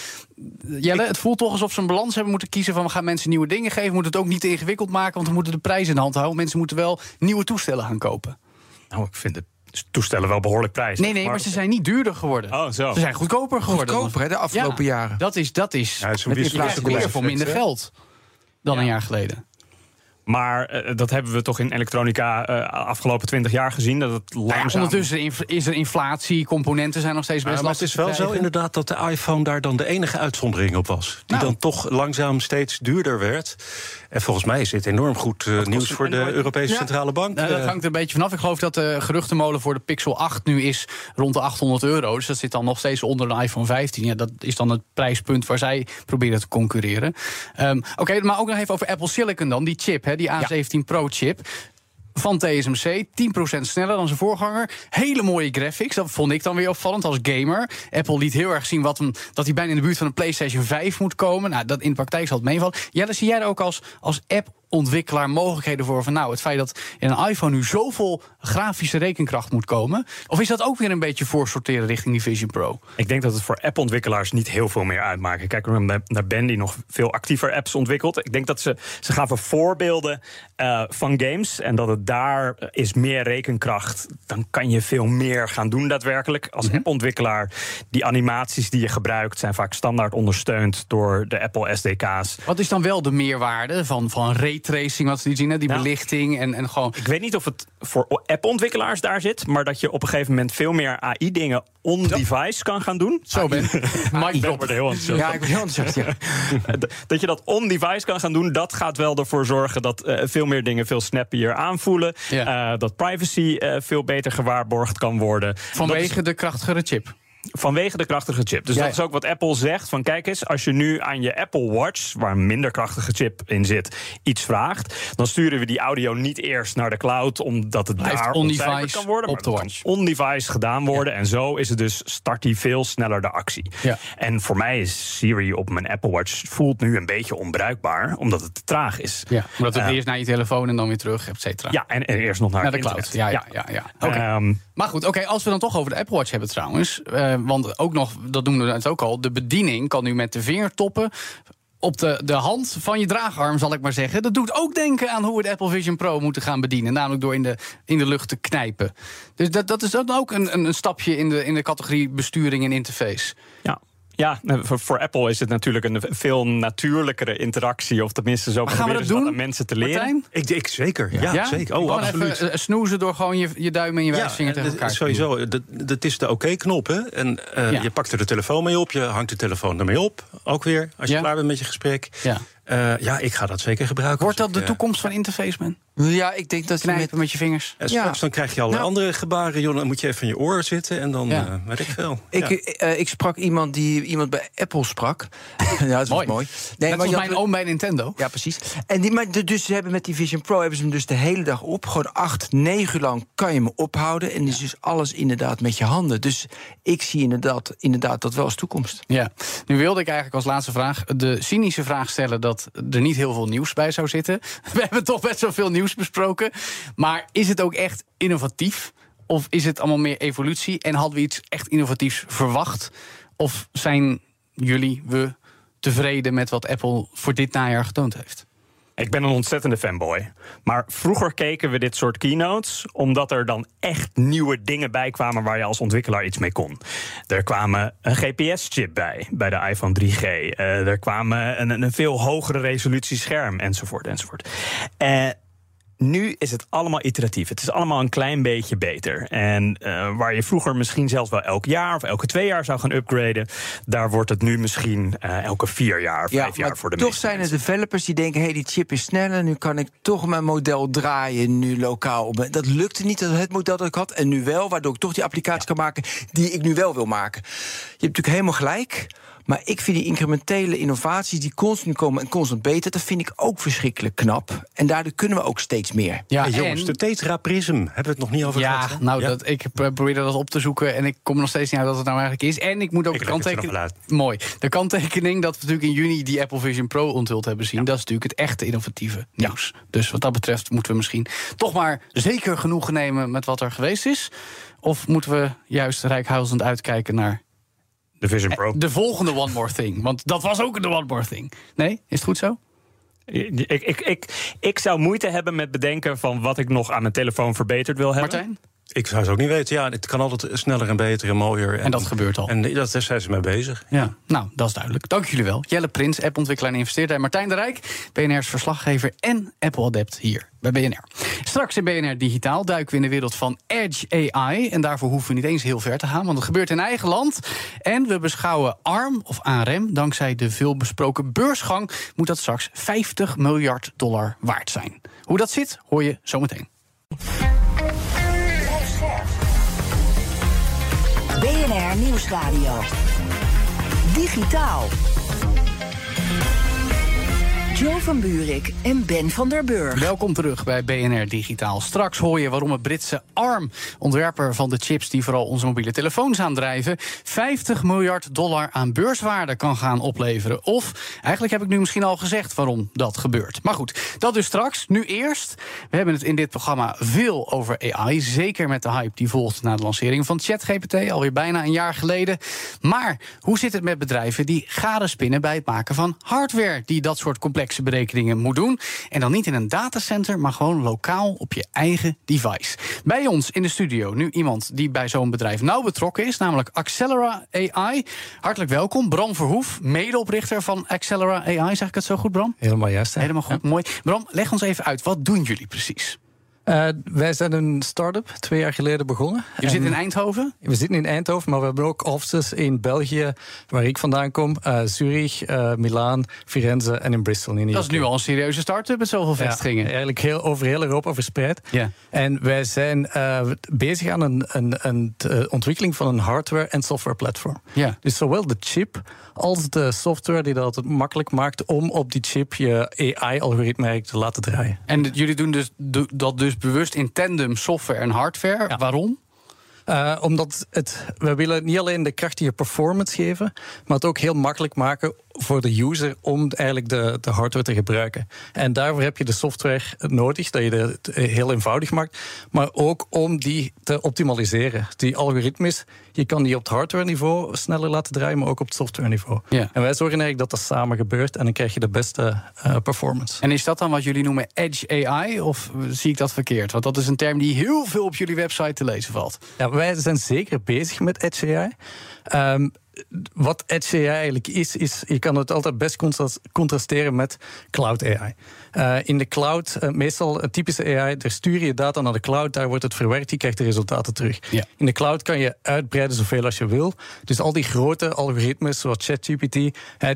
[0.80, 3.30] Jelle, het voelt toch alsof ze een balans hebben moeten kiezen van we gaan mensen
[3.30, 3.88] nieuwe dingen geven.
[3.88, 6.02] We moeten het ook niet te ingewikkeld maken, want we moeten de prijs in de
[6.02, 6.36] hand houden.
[6.36, 8.38] Mensen moeten wel nieuwe toestellen gaan kopen.
[8.90, 9.44] Nou, ik vind de
[9.92, 11.06] toestellen wel behoorlijk prijzig.
[11.06, 12.54] Nee, nee, maar ze zijn niet duurder geworden.
[12.54, 12.94] Oh, zo.
[12.94, 13.96] Ze zijn goedkoper geworden.
[13.96, 15.18] Goedkoper, hè, de afgelopen Ja, jaren.
[15.18, 16.00] Dat is, dat is.
[16.00, 17.92] Ja, het is een met inflatie meer voor minder geld
[18.62, 19.46] dan een jaar geleden.
[20.24, 24.00] Maar eh, dat hebben we toch in elektronica eh, afgelopen twintig jaar gezien.
[24.00, 24.82] Dat het Nou ja, langzaam...
[24.82, 28.06] ondertussen inf- is er inflatie, componenten zijn nog steeds best Ja, maar het lastig is
[28.18, 31.24] wel zo inderdaad dat de iPhone daar dan de enige uitzondering op was.
[31.26, 31.50] Die Nou.
[31.50, 33.56] dan toch langzaam steeds duurder werd.
[34.10, 36.78] En volgens mij is dit enorm goed eh, nieuws voor de Europese Ja.
[36.78, 37.36] Centrale Bank.
[37.36, 38.34] Nou, dat hangt er een beetje vanaf.
[38.34, 42.16] Ik geloof dat de geruchtenmolen voor de Pixel 8 nu is rond de 800 euro.
[42.16, 44.06] Dus dat zit dan nog steeds onder de iPhone 15.
[44.06, 47.14] Ja, dat is dan het prijspunt waar zij proberen te concurreren.
[47.56, 49.64] Ehm, Oké, maar ook nog even over Apple Silicon dan.
[49.64, 51.40] Die chip, hè, die A17 Pro chip
[52.14, 53.06] van TSMC.
[53.58, 54.70] 10% sneller dan zijn voorganger.
[54.90, 55.96] Hele mooie graphics.
[55.96, 57.70] Dat vond ik dan weer opvallend als gamer.
[57.92, 60.14] Apple liet heel erg zien wat hem, dat hij bijna in de buurt van een
[60.14, 61.50] PlayStation 5 moet komen.
[61.50, 62.74] Nou, dat in de praktijk zal het meevallen.
[62.92, 64.22] Ja, dan zie jij er ook als, als
[64.74, 66.04] app-ontwikkelaar mogelijkheden voor.
[66.04, 70.06] Van nou, het feit dat in een iPhone nu zoveel grafische rekenkracht moet komen.
[70.28, 72.80] Of is dat ook weer een beetje voorsorteren richting die Vision Pro?
[72.96, 75.48] Ik denk dat het voor app-ontwikkelaars niet heel veel meer uitmaakt.
[75.48, 78.18] Kijk naar, naar Ben die nog veel actiever apps ontwikkelt.
[78.18, 80.22] Ik denk dat ze, ze gaven voorbeelden
[80.56, 81.60] eh, van games.
[81.60, 84.08] En dat het daar is meer rekenkracht.
[84.26, 86.48] Dan kan je veel meer gaan doen daadwerkelijk.
[86.48, 87.52] Als appontwikkelaar,
[87.90, 89.40] die animaties die je gebruikt...
[89.40, 92.38] zijn vaak standaard ondersteund door de Apple SDK's.
[92.46, 94.34] Wat is dan wel de meerwaarde van, van
[94.68, 95.58] raytracing, wat ze die zien, hè?
[95.58, 96.94] die Nou, belichting en, en gewoon...
[96.98, 99.48] Ik weet niet of het voor appontwikkelaars daar zit...
[99.48, 103.20] maar dat je op een gegeven moment veel meer AI-dingen on-device kan gaan doen.
[103.24, 103.62] Zo ben
[104.14, 105.96] Mike Ik er heel enthousiast Ja, ik ben heel enthousiast.
[105.96, 106.16] Ja.
[107.08, 110.46] dat je dat on-device kan gaan doen, dat gaat wel ervoor zorgen dat eh, veel
[110.46, 112.14] meer dingen veel snappier aanvoelen.
[112.30, 112.72] Ja.
[112.72, 115.58] Eh, dat privacy eh, veel beter gewaarborgd kan worden.
[115.58, 117.14] Vanwege de krachtigere chip.
[117.52, 118.66] Vanwege de krachtige chip.
[118.66, 119.90] Dus Ja, dat is ook wat Apple zegt.
[119.90, 123.42] Van kijk eens, als je nu aan je Apple Watch, waar een minder krachtige chip
[123.46, 127.88] in zit, iets vraagt, dan sturen we die audio niet eerst naar de cloud, omdat
[127.88, 129.30] het Blijft daar on-device kan worden.
[129.30, 129.84] op de watch.
[129.84, 131.14] On-device gedaan worden.
[131.14, 133.72] En zo is het dus start die veel sneller de actie.
[133.82, 133.98] Ja.
[134.18, 138.42] En voor mij is Siri op mijn Apple Watch voelt nu een beetje onbruikbaar, omdat
[138.42, 139.24] het te traag is.
[139.30, 141.70] Ja, omdat het Eh, eerst naar je telefoon en dan weer terug, et cetera.
[141.72, 143.10] Ja, en, en eerst nog naar, Naar de cloud.
[143.14, 143.84] Ja, ja, ja.
[144.00, 147.02] Ehm, Maar goed, oké, als we dan toch over de Apple Watch hebben trouwens.
[147.02, 150.34] Eh, want ook nog, dat noemden we het ook al, de bediening kan nu met
[150.34, 151.12] de vingertoppen
[151.84, 154.22] op de, de hand van je draagarm, zal ik maar zeggen.
[154.22, 156.94] Dat doet ook denken aan hoe we de Apple Vision Pro moeten gaan bedienen.
[156.94, 158.94] Namelijk door in de, in de lucht te knijpen.
[159.36, 162.10] Dus dat, dat is dan ook een, een, een stapje in de, in de categorie
[162.10, 163.34] besturing en interface.
[164.16, 164.40] Ja.
[164.44, 168.04] Voor, voor Apple is het natuurlijk een veel natuurlijkere interactie.
[168.04, 169.28] Of tenminste, zo gaan we proberen dat doen?
[169.28, 169.94] aan mensen te leren.
[169.96, 170.26] Martijn?
[170.30, 171.76] Ik, ik zeker, ja, zeker.
[171.78, 172.32] Oh, absoluut.
[172.32, 174.96] even eh, snoezen door gewoon je, je duim en je wijsvinger tegen dat- elkaar te
[174.96, 175.48] sowieso.
[175.86, 176.88] Dat, is de oké-knop.
[176.88, 177.82] hè en eh, Ja.
[177.82, 180.24] je pakt er de telefoon mee op, je hangt de telefoon ermee op.
[180.44, 181.22] Ook weer, als je Ja.
[181.22, 182.10] klaar bent met je gesprek.
[182.24, 182.38] Ja.
[182.64, 184.24] Eh, ja, ik ga dat zeker gebruiken.
[184.24, 185.76] Wordt dat de ik, eh, toekomst van interface, man?
[185.96, 187.12] Ja, ik denk dat je met...
[187.12, 187.76] met je vingers.
[187.78, 188.20] En straks Ja.
[188.22, 188.84] dan krijg je al Nou.
[188.84, 189.76] andere gebaren, joh.
[189.76, 191.46] Dan moet je even in je oor zitten en dan Ja.
[191.48, 192.20] eh, weet ik veel.
[192.30, 195.28] Ik, eh, ik sprak iemand die iemand bij Apple sprak.
[195.80, 196.28] ja, dat was Mooi.
[196.28, 196.48] mooi.
[196.78, 198.14] Net maar als je mijn had- oom bij Nintendo.
[198.18, 198.58] Ja, precies.
[198.88, 201.06] En die, maar de- dus ze hebben met die Vision Pro hebben ze hem dus
[201.06, 201.86] de hele dag op.
[201.86, 204.32] Gewoon acht, negen uur lang kan je hem ophouden.
[204.32, 206.22] En is dus alles inderdaad met je handen.
[206.22, 206.46] Dus
[206.84, 209.00] ik zie inderdaad, inderdaad dat wel als toekomst.
[209.08, 209.32] Ja,
[209.66, 213.34] nu wilde ik eigenlijk als laatste vraag de cynische vraag stellen dat er niet heel
[213.34, 214.40] veel nieuws bij zou zitten.
[214.74, 216.52] We hebben toch best wel veel nieuws besproken.
[216.96, 218.94] Maar is het ook echt innovatief?
[219.26, 220.80] Of is het allemaal meer evolutie?
[220.80, 222.92] En hadden we iets echt innovatiefs verwacht?
[223.36, 224.20] Of zijn
[224.54, 225.34] jullie, we,
[225.80, 228.46] tevreden met wat Apple voor dit najaar getoond heeft?
[228.96, 230.32] Ik ben een ontzettende fanboy.
[230.64, 235.44] Maar vroeger keken we dit soort keynotes omdat er dan echt nieuwe dingen bij kwamen
[235.44, 236.78] waar je als ontwikkelaar iets mee kon.
[237.28, 240.22] Er kwamen een GPS-chip bij, bij de iPhone 3G.
[240.22, 244.50] Eh, er kwamen een, een veel hogere resolutie scherm, enzovoort, enzovoort.
[244.98, 245.30] Eh,
[246.10, 247.50] nu is het allemaal iteratief.
[247.50, 249.28] Het is allemaal een klein beetje beter.
[249.30, 252.80] En eh, waar je vroeger misschien zelfs wel elk jaar of elke twee jaar zou
[252.80, 253.48] gaan upgraden,
[253.86, 257.28] daar wordt het nu misschien eh, elke vier jaar, vijf jaar voor de toch meeste
[257.28, 258.40] zijn er developers die denken...
[258.40, 261.60] hé, hey, die chip is sneller, nu kan ik toch mijn model draaien...
[261.60, 262.32] nu lokaal.
[262.32, 264.12] Dat lukte niet, dat het model dat ik had.
[264.12, 266.04] En nu wel, waardoor ik toch die applicatie kan maken...
[266.32, 267.42] die ik nu wel wil maken.
[267.44, 267.50] Je
[267.90, 269.08] hebt natuurlijk helemaal gelijk...
[269.46, 273.32] Maar ik vind die incrementele innovaties die constant komen en constant beter, dat vind ik
[273.36, 274.68] ook verschrikkelijk knap.
[274.74, 276.24] En daardoor kunnen we ook steeds meer.
[276.28, 279.00] Ja, Hey, jongens, en- de Tetra Prism, hebben we het nog niet over Ja, gehad?
[279.00, 279.06] hè?
[279.06, 279.28] nou, Ja?
[279.28, 281.80] Dat, ik pro- probeerde dat op te zoeken en ik kom er nog steeds niet
[281.80, 282.60] uit wat het nou eigenlijk is.
[282.64, 283.90] En ik moet ook Ik de kanttekening.
[284.08, 284.38] Mooi.
[284.60, 287.84] De kanttekening dat we natuurlijk in juni die Apple Vision Pro onthuld hebben zien.
[287.84, 289.74] Dat is natuurlijk het echte innovatieve nieuws.
[289.90, 291.26] Dus wat dat betreft moeten we misschien
[291.56, 294.32] toch maar zeker genoegen nemen met wat er geweest is.
[294.80, 297.42] Of moeten we juist rijkhuizend uitkijken naar
[298.24, 298.74] De Vision Pro.
[298.76, 300.02] de volgende One More Thing?
[300.02, 301.52] Want dat was ook de One More Thing.
[301.76, 301.92] Nee?
[301.92, 302.58] Is het goed zo?
[303.26, 307.14] Ik, ik, ik, ik zou moeite hebben met bedenken van wat ik nog aan mijn
[307.14, 308.32] telefoon verbeterd wil hebben.
[308.32, 308.58] Martijn?
[308.88, 309.76] Ik zou het ook niet weten.
[309.76, 311.80] Ja, het kan altijd sneller en beter en mooier.
[311.80, 312.48] En dat gebeurt al.
[312.48, 313.84] En dat, daar zijn ze mee bezig.
[313.90, 315.08] Ja, nou, dat is duidelijk.
[315.08, 315.64] Dank jullie wel.
[315.68, 317.16] Jelle Prins, appontwikkelaar en investeerder.
[317.16, 321.04] En Martijn de Rijk, BNR's verslaggever en Apple-adept hier bij BNR.
[321.44, 324.70] Straks in BNR Digitaal duiken we in de wereld van Edge AI.
[324.70, 327.10] En daarvoor hoeven we niet eens heel ver te gaan, want het gebeurt in eigen
[327.10, 327.40] land.
[327.82, 329.94] En we beschouwen ARM of ARM.
[329.94, 335.02] Dankzij de veelbesproken beursgang moet dat straks 50 miljard dollar waard zijn.
[335.22, 336.68] Hoe dat zit, hoor je zometeen.
[341.96, 342.80] Nieuwsradio.
[344.14, 345.13] Digitaal.
[347.84, 350.00] Joe van Buurik en Ben van der Burg.
[350.00, 351.82] Welkom terug bij BNR Digitaal.
[351.82, 355.92] Straks hoor je waarom het Britse ARM, ontwerper van de chips die vooral onze mobiele
[355.92, 360.66] telefoons aandrijven, 50 miljard dollar aan beurswaarde kan gaan opleveren.
[360.66, 360.92] Of
[361.22, 363.60] eigenlijk heb ik nu misschien al gezegd waarom dat gebeurt.
[363.64, 364.88] Maar goed, dat dus straks.
[364.88, 365.54] Nu eerst.
[365.90, 368.22] We hebben het in dit programma veel over AI.
[368.22, 371.94] Zeker met de hype die volgt na de lancering van ChatGPT, alweer bijna een jaar
[371.94, 372.38] geleden.
[372.82, 377.02] Maar hoe zit het met bedrijven die garen spinnen bij het maken van hardware die
[377.02, 378.80] dat soort complexe berekeningen moet doen?
[379.10, 382.78] En dan niet in een datacenter, maar gewoon lokaal op je eigen device.
[383.04, 386.70] Bij ons in de studio nu iemand die bij zo'n bedrijf nauw betrokken is, namelijk
[386.74, 388.04] Accelera AI.
[388.40, 391.76] Hartelijk welkom, Bram Verhoef, medeoprichter van Accelera AI.
[391.76, 392.56] Zeg ik het zo goed, Bram?
[392.58, 393.14] Helemaal juist.
[393.14, 393.22] hè?
[393.22, 393.84] Helemaal goed, mooi.
[394.04, 396.18] Bram, leg ons even uit, wat doen jullie precies?
[396.64, 399.44] Eh, wij zijn een start-up, twee jaar geleden begonnen.
[399.60, 400.54] Je zit in Eindhoven?
[400.60, 403.34] We zitten in Eindhoven, maar we hebben ook offices in België,
[403.68, 404.56] waar ik vandaan kom.
[404.62, 407.56] eh, Zurich, eh Milaan, Firenze en in Bristol.
[407.56, 409.86] In Dat is nu al een serieuze start-up met zoveel Ja, vestigingen.
[409.88, 411.62] eigenlijk heel, over heel Europa verspreid.
[411.72, 411.90] Ja.
[412.10, 413.10] En wij zijn
[413.72, 417.62] bezig aan een, een, een de ontwikkeling van een hardware- en softwareplatform.
[417.74, 417.98] Ja.
[418.00, 419.02] Dus zowel de chip
[419.34, 424.18] als de software die dat het makkelijk maakt om op die chip je AI-algoritme te
[424.18, 424.80] laten draaien.
[424.86, 425.70] En jullie doen dus,
[426.14, 428.78] dat dus bewust in tandem software en hardware.
[428.78, 429.22] Waarom?
[429.86, 433.54] Eh, omdat het, we willen niet alleen de krachtige performance geven,
[433.86, 437.74] maar het ook heel makkelijk maken voor de user om eigenlijk de, de hardware te
[437.74, 438.28] gebruiken.
[438.52, 442.18] En daarvoor heb je de software nodig, dat je het heel eenvoudig maakt.
[442.52, 444.88] Maar ook om die te optimaliseren.
[444.96, 448.66] Die algoritmes, je kan die op het hardware niveau sneller laten draaien, maar ook op
[448.66, 449.40] het software niveau.
[449.50, 449.70] Ja.
[449.74, 452.76] En wij zorgen eigenlijk dat dat samen gebeurt en dan krijg je de beste eh,
[452.84, 453.42] performance.
[453.42, 455.42] En is dat dan wat jullie noemen Edge AI?
[455.42, 456.72] Of zie ik dat verkeerd?
[456.72, 459.38] Want dat is een term die heel veel op jullie website te lezen valt.
[459.58, 461.72] Ja, wij zijn zeker bezig met Edge AI.
[462.24, 462.70] Ehm,
[463.34, 467.38] wat Edge AI eigenlijk is, is je kan het altijd best contras- contrasteren met
[467.70, 468.34] Cloud AI.
[468.72, 472.20] Eh, in de cloud, eh, meestal een typische AI, daar stuur je data naar de
[472.20, 474.40] cloud, daar wordt het verwerkt, je krijgt de resultaten terug.
[474.52, 474.64] Ja.
[474.78, 476.94] In de cloud kan je uitbreiden zoveel als je wil.
[477.24, 479.58] Dus al die grote algoritmes, zoals ChatGPT,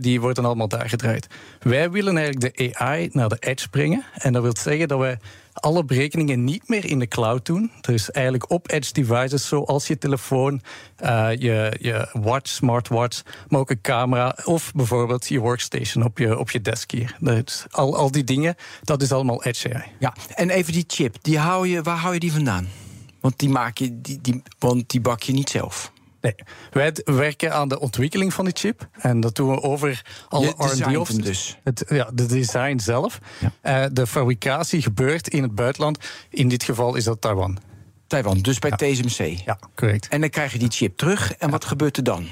[0.02, 1.28] die worden allemaal daar gedraaid.
[1.60, 4.04] Wij willen eigenlijk de AI naar de edge brengen.
[4.13, 5.18] En dat wil zeggen dat wij
[5.60, 7.72] alle berekeningen niet meer in de cloud doen.
[7.82, 10.62] Dus eigenlijk op edge devices, zoals je telefoon,
[10.96, 16.38] eh, je, je watch, smartwatch, maar ook een camera of bijvoorbeeld je workstation op je,
[16.38, 17.15] op je desk hier.
[17.72, 19.84] Al, al die dingen, dat is allemaal edge AI.
[20.00, 22.67] Ja, en even die chip, die hou je, waar hou je die vandaan?
[23.20, 25.91] Want die, maak je, die, die, want die bak je niet zelf.
[26.28, 28.88] Nee, wij werken aan de ontwikkeling van die chip.
[28.92, 31.24] En dat doen we over alle R&D-offices.
[31.24, 31.58] dus.
[31.63, 33.20] Het, ja, de design zelf.
[33.62, 36.00] Eh, de fabricatie gebeurt in het buitenland.
[36.30, 37.58] In dit geval is dat Taiwan.
[38.08, 39.40] Taiwan, dus bij TSMC.
[39.46, 40.08] Ja, correct.
[40.08, 41.34] En dan krijg je die chip terug.
[41.34, 42.28] En wat gebeurt er dan?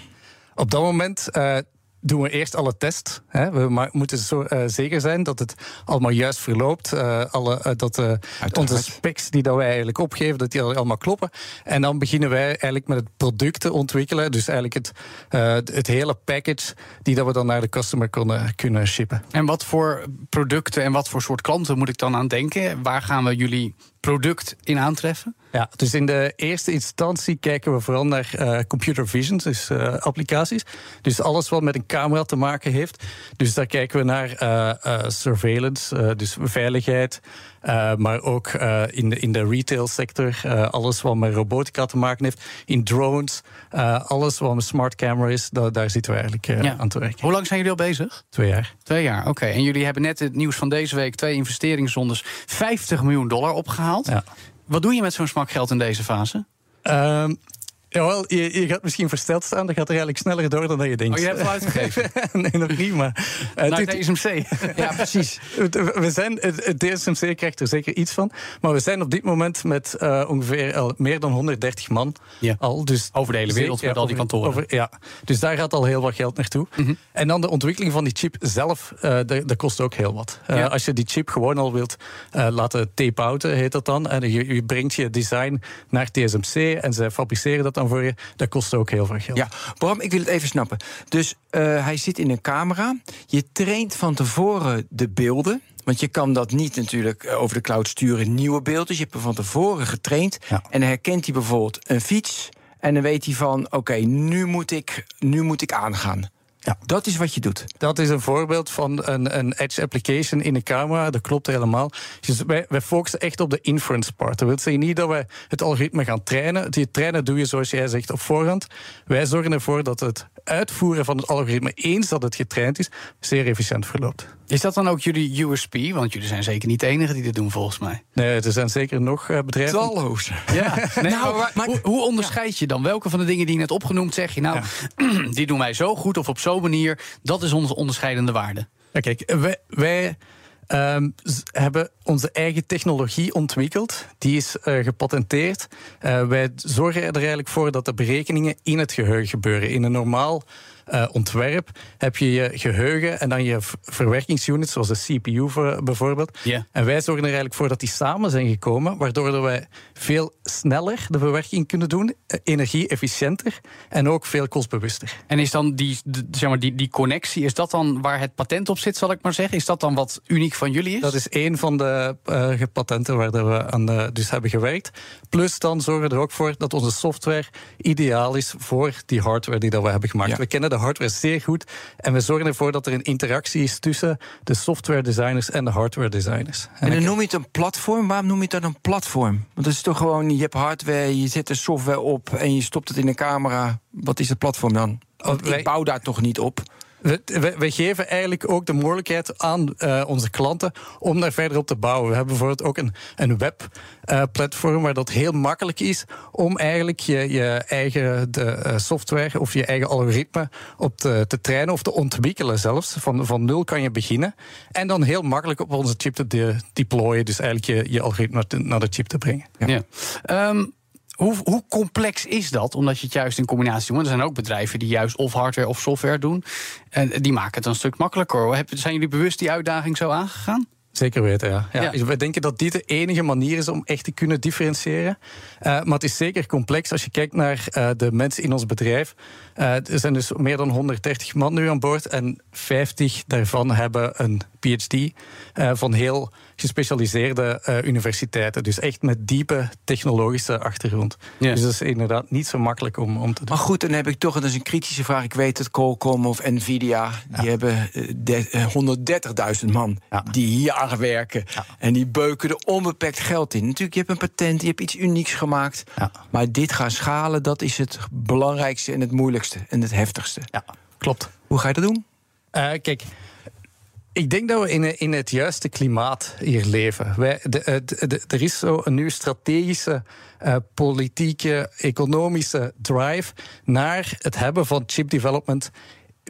[0.55, 1.57] Op dat moment eh,
[2.05, 3.21] doen we eerst alle tests.
[3.27, 3.51] Hè.
[3.51, 6.93] We moeten zo, eh, zeker zijn dat het allemaal juist verloopt.
[6.93, 7.97] eh, alle, eh, dat
[8.57, 11.29] onze specs die dat wij eigenlijk opgeven, dat die al- allemaal kloppen.
[11.63, 14.31] En dan beginnen wij eigenlijk met het product te ontwikkelen.
[14.31, 14.87] Dus eigenlijk
[15.29, 19.23] het, het hele package die dat we dan naar de customer kunnen, kunnen shippen.
[19.31, 22.83] En wat voor producten en wat voor soort klanten moet ik dan aan denken?
[22.83, 25.35] Waar gaan we jullie product in aantreffen?
[25.51, 29.93] Ja, dus in de eerste instantie kijken we vooral naar eh, computer vision, dus eh,
[29.97, 30.65] applicaties.
[31.01, 33.03] Dus alles wat met een camera te maken heeft.
[33.37, 37.21] Dus daar kijken we naar eh, surveillance, dus veiligheid.
[37.65, 41.85] Eh, maar ook eh, in, de, in de retail sector, eh, alles wat met robotica
[41.85, 42.41] te maken heeft.
[42.65, 43.41] In drones,
[44.05, 46.75] alles wat met smart camera is, da- daar zitten we eigenlijk Ja.
[46.77, 47.21] aan te werken.
[47.21, 48.23] Hoe lang zijn jullie al bezig?
[48.29, 48.75] Twee jaar.
[48.83, 49.45] Twee jaar, oké.
[49.45, 51.15] En jullie hebben net het nieuws van deze week...
[51.15, 54.07] twee investeringsrondes 50 miljoen dollar opgehaald.
[54.07, 54.23] Ja.
[54.65, 56.45] Wat doe je met zo'n smak geld in deze fase?
[56.81, 57.35] Ehm,
[57.95, 59.65] jawel, je, je gaat misschien versteld staan.
[59.65, 61.13] Dat gaat er eigenlijk sneller door dan dat je denkt.
[61.15, 62.11] Oh, je hebt het uitgegeven?
[62.41, 63.25] nee, nog niet, maar...
[63.55, 64.43] eh, Naar TSMC.
[64.75, 65.39] Ja, precies.
[65.95, 68.31] We zijn, het DSMC krijgt er zeker iets van.
[68.61, 72.55] Maar we zijn op dit moment met eh, ongeveer al meer dan 130 man Ja.
[72.59, 72.85] al.
[72.85, 74.47] Dus Over de hele wereld met al die kantoren.
[74.49, 74.91] over- ja,
[75.23, 76.67] dus daar gaat al heel wat geld naartoe.
[77.11, 80.39] En dan de ontwikkeling van die chip zelf, eh dat, dat kost ook heel wat.
[80.47, 80.65] Eh, Ja.
[80.65, 81.95] Als je die chip gewoon al wilt
[82.31, 84.07] laten tape-outen, heet dat dan.
[84.09, 88.13] En je, je brengt je design naar TSMC en ze fabriceren dat dan voor je.
[88.35, 89.37] Dat kost ook heel veel geld.
[89.37, 90.77] Ja, Bram, ik wil het even snappen.
[91.09, 92.95] Dus eh, hij zit in een camera.
[93.25, 95.61] Je traint van tevoren de beelden.
[95.83, 98.85] Want je kan dat niet natuurlijk eh, over de cloud sturen, nieuwe beelden.
[98.85, 100.37] Dus je hebt hem van tevoren getraind.
[100.49, 100.63] Ja.
[100.69, 102.49] En dan herkent hij bijvoorbeeld een fiets.
[102.79, 106.29] En dan weet hij van, oké, nu moet ik, nu moet ik aangaan.
[106.65, 106.77] Ja.
[106.85, 107.65] Dat is wat je doet.
[107.77, 111.09] Dat is een voorbeeld van een, een edge application in de camera.
[111.09, 111.91] Dat klopt helemaal.
[112.19, 114.39] Dus wij, wij focussen echt op de inference part.
[114.39, 116.71] Dat wil zeggen niet dat wij het algoritme gaan trainen.
[116.71, 118.67] Die trainen doe je zoals jij zegt op voorhand.
[119.05, 123.47] Wij zorgen ervoor dat het uitvoeren van het algoritme, eens dat het getraind is, zeer
[123.47, 124.27] efficiënt verloopt.
[124.47, 125.75] Is dat dan ook jullie USP?
[125.93, 128.03] Want jullie zijn zeker niet de enige die dit doen, volgens mij.
[128.13, 129.79] Nee, er zijn zeker nog eh, bedrijven.
[129.79, 130.33] Talloze.
[130.53, 132.83] Ja, nee, Nou, maar, maar- hoe, hoe onderscheid je dan?
[132.83, 134.59] Welke van de dingen die je net opgenoemd zeg je nou,
[135.31, 136.99] die doen wij zo goed of op zo'n manier?
[137.23, 138.67] Dat is onze onderscheidende waarde.
[138.93, 140.17] Ja, kijk, wij, wij
[140.67, 141.09] ehm,
[141.51, 144.05] hebben onze eigen technologie ontwikkeld.
[144.17, 145.67] Die is eh, gepatenteerd.
[145.99, 149.69] Eh, wij zorgen er eigenlijk voor dat de berekeningen in het geheugen gebeuren.
[149.69, 150.43] In een normaal
[150.85, 155.83] eh, ontwerp heb je je geheugen en dan je v- verwerkingsunits, zoals de CPU voor-
[155.83, 156.37] bijvoorbeeld.
[156.43, 156.65] Ja.
[156.71, 160.33] En wij zorgen er eigenlijk voor dat die samen zijn gekomen, waardoor dat wij veel
[160.43, 165.15] sneller de bewerking kunnen doen, eh, energie-efficiënter en ook veel kostbewuster.
[165.27, 168.35] En is dan die, de- zeg maar, die, die connectie, is dat dan waar het
[168.35, 169.57] patent op zit, zal ik maar zeggen?
[169.57, 171.01] Is dat dan wat uniek van jullie is?
[171.01, 174.91] Dat is één van de eh, patenten waar dat we aan dus hebben gewerkt.
[175.29, 177.43] Plus dan zorgen we er ook voor dat onze software
[177.77, 180.29] ideaal is voor die hardware die dat we hebben gemaakt.
[180.31, 180.37] Ja.
[180.37, 181.63] We kennen de hardware zeer goed
[181.97, 185.71] en we zorgen ervoor dat er een interactie is tussen de software designers en de
[185.71, 186.67] hardware designers.
[186.79, 188.07] En dan noem je het een platform.
[188.07, 189.45] Waarom noem je dan een platform?
[189.53, 192.61] Want het is toch gewoon, je hebt hardware, je zet de software op en je
[192.61, 193.79] stopt het in een camera.
[193.89, 194.99] Wat is het platform dan?
[195.17, 196.61] Want wij- ik bouw daar toch niet op?
[197.57, 201.75] We, geven eigenlijk ook de mogelijkheid aan uh, onze klanten om daar verder op te
[201.75, 202.09] bouwen.
[202.09, 206.99] We hebben bijvoorbeeld ook een, een webplatform uh, waar dat heel makkelijk is om eigenlijk
[206.99, 211.81] je, je eigen de, uh, software of je eigen algoritme op te, te trainen of
[211.81, 212.95] te ontwikkelen zelfs.
[212.99, 214.35] Van, van nul kan je beginnen
[214.71, 217.25] en dan heel makkelijk op onze chip te de, deployen.
[217.25, 219.45] Dus eigenlijk je, algoritme naar de chip te brengen.
[219.59, 219.83] Ja.
[220.49, 220.73] Um,
[221.15, 222.75] hoe, hoe, complex is dat?
[222.75, 224.01] Omdat je het juist in combinatie doet.
[224.01, 226.43] Er zijn ook bedrijven die juist of hardware of software doen.
[226.89, 228.63] En die maken het een stuk makkelijker.
[228.69, 230.67] Zijn jullie bewust die uitdaging zo aangegaan?
[230.97, 231.67] Zeker weten, ja.
[231.73, 231.91] ja.
[231.91, 232.05] ja.
[232.05, 235.17] We denken dat dit de enige manier is om echt te kunnen differentiëren.
[235.61, 238.65] Uh, maar het is zeker complex als je kijkt naar uh, de mensen in ons
[238.65, 239.15] bedrijf.
[239.57, 242.05] Uh, er zijn dus meer dan 130 man nu aan boord.
[242.05, 244.95] En 50 daarvan hebben een PhD
[245.73, 248.63] van heel gespecialiseerde uh, universiteiten.
[248.63, 251.17] Dus echt met diepe technologische achtergrond.
[251.37, 253.55] Dus dat is inderdaad niet zo makkelijk om, om te doen.
[253.55, 255.23] Maar goed, dan heb ik toch eens een kritische vraag.
[255.23, 257.41] Ik weet het, Qualcomm of Nvidia, ja.
[257.41, 258.67] die hebben uh,
[259.63, 260.23] 130.000 man ja.
[260.31, 261.43] die hier aan werken.
[261.79, 263.65] En die beuken er onbeperkt geld in.
[263.65, 265.83] Natuurlijk, je hebt een patent, je hebt iets unieks gemaakt.
[266.29, 270.41] Maar dit gaan schalen, dat is het belangrijkste en het moeilijkste en het heftigste.
[270.45, 270.65] Ja,
[270.97, 271.29] klopt.
[271.47, 272.05] Hoe ga je dat doen?
[272.51, 273.03] Uh, kijk,
[274.15, 277.13] ik denk dat we in, in het juiste klimaat hier leven.
[277.17, 280.03] Wij, de, er is zo een nieuwe strategische,
[280.43, 285.71] uh, politieke, economische drive naar het hebben van chip development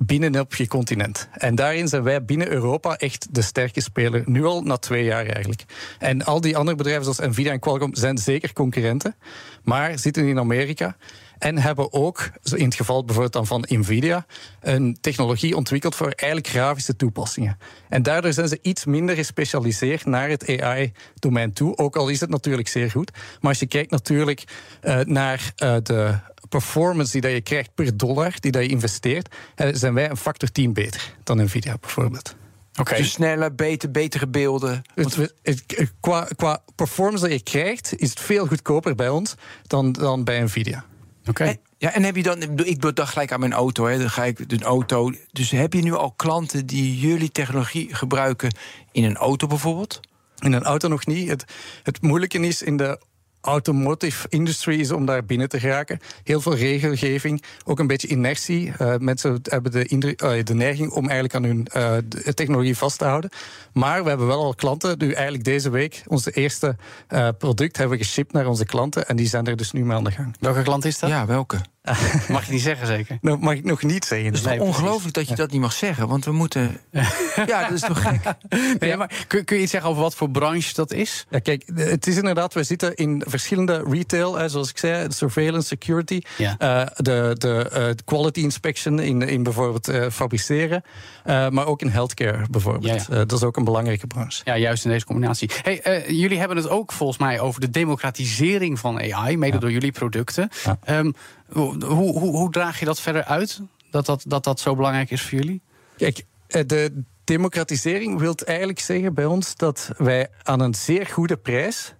[0.03, 1.27] binnen op je continent.
[1.31, 4.23] En daarin zijn wij binnen Europa echt de sterke speler.
[4.25, 5.63] Nu al na twee jaar eigenlijk.
[5.99, 9.15] En al die andere bedrijven zoals Nvidia en Qualcomm zijn zeker concurrenten,
[9.63, 10.95] maar zitten in Amerika.
[11.37, 14.25] En hebben ook, in het geval bijvoorbeeld dan van Nvidia,
[14.61, 17.57] een technologie ontwikkeld voor eigenlijk grafische toepassingen.
[17.89, 21.77] En daardoor zijn ze iets minder gespecialiseerd naar het AI-domein toe.
[21.77, 23.11] Ook al is het natuurlijk zeer goed.
[23.13, 24.43] Maar als je kijkt natuurlijk
[24.83, 26.19] uh, naar uh, de
[26.49, 30.17] performance die dat je krijgt per dollar die dat je investeert, uh, zijn wij een
[30.17, 32.35] factor 10 beter dan Nvidia bijvoorbeeld.
[32.79, 32.97] Okay.
[32.97, 34.81] Dus sneller, beter, betere beelden.
[34.93, 35.63] Het, het,
[35.99, 39.35] qua, qua performance dat je krijgt, is het veel goedkoper bij ons
[39.67, 40.85] dan, dan bij Nvidia.
[41.29, 41.55] Oké.
[41.77, 44.39] Ja, en heb je dan, ik dacht gelijk aan mijn auto, hè, dan ga ik
[44.47, 45.13] een auto.
[45.31, 48.55] Dus heb je nu al klanten die jullie technologie gebruiken
[48.91, 49.99] in een auto bijvoorbeeld?
[50.35, 51.29] In een auto nog niet.
[51.29, 51.45] Het,
[51.83, 52.99] het moeilijke is in de
[53.45, 55.99] automotive industry is om daar binnen te geraken.
[56.23, 58.71] Heel veel regelgeving, ook een beetje inertie.
[58.81, 61.97] Uh, mensen hebben de, uh, de, neiging om eigenlijk aan hun uh,
[62.33, 63.29] technologie vast te houden.
[63.73, 64.97] Maar we hebben wel al klanten.
[64.97, 66.75] Nu eigenlijk deze week onze eerste
[67.37, 69.07] product hebben we geshipped naar onze klanten.
[69.07, 70.35] En die zijn er dus nu mee aan de gang.
[70.39, 71.09] Welke klant is dat?
[71.09, 71.57] Ja, welke?
[72.29, 73.17] Mag je niet zeggen, zeker?
[73.21, 74.27] Nou, mag ik nog niet zeggen.
[74.27, 76.77] Het is nee, ongelooflijk dat je dat niet mag zeggen, want we moeten.
[77.45, 78.35] ja, dat is toch gek?
[78.79, 81.25] Nee, maar kun, kun, je iets zeggen over wat voor branche dat is?
[81.29, 86.21] Ja, kijk, het is inderdaad, we zitten in verschillende retail, zoals ik zei, surveillance, security,
[86.37, 86.55] ja.
[86.59, 90.83] uh, de, de uh, quality inspection in, in bijvoorbeeld uh, fabriceren,
[91.25, 93.05] maar ook in healthcare bijvoorbeeld.
[93.07, 94.41] Ja, dat is ook een belangrijke branche.
[94.43, 95.49] Ja, juist in deze combinatie.
[95.61, 99.91] Hey, jullie hebben het ook volgens mij over de democratisering van AI, mede door jullie
[99.91, 100.49] producten.
[100.89, 101.13] Um,
[101.55, 103.61] hoe, hoe, hoe draag je dat verder uit?
[103.89, 105.61] Dat dat, dat dat zo belangrijk is voor jullie?
[105.97, 111.37] Kijk, eh, de democratisering wil eigenlijk zeggen bij ons dat wij aan een zeer goede
[111.37, 111.93] prijs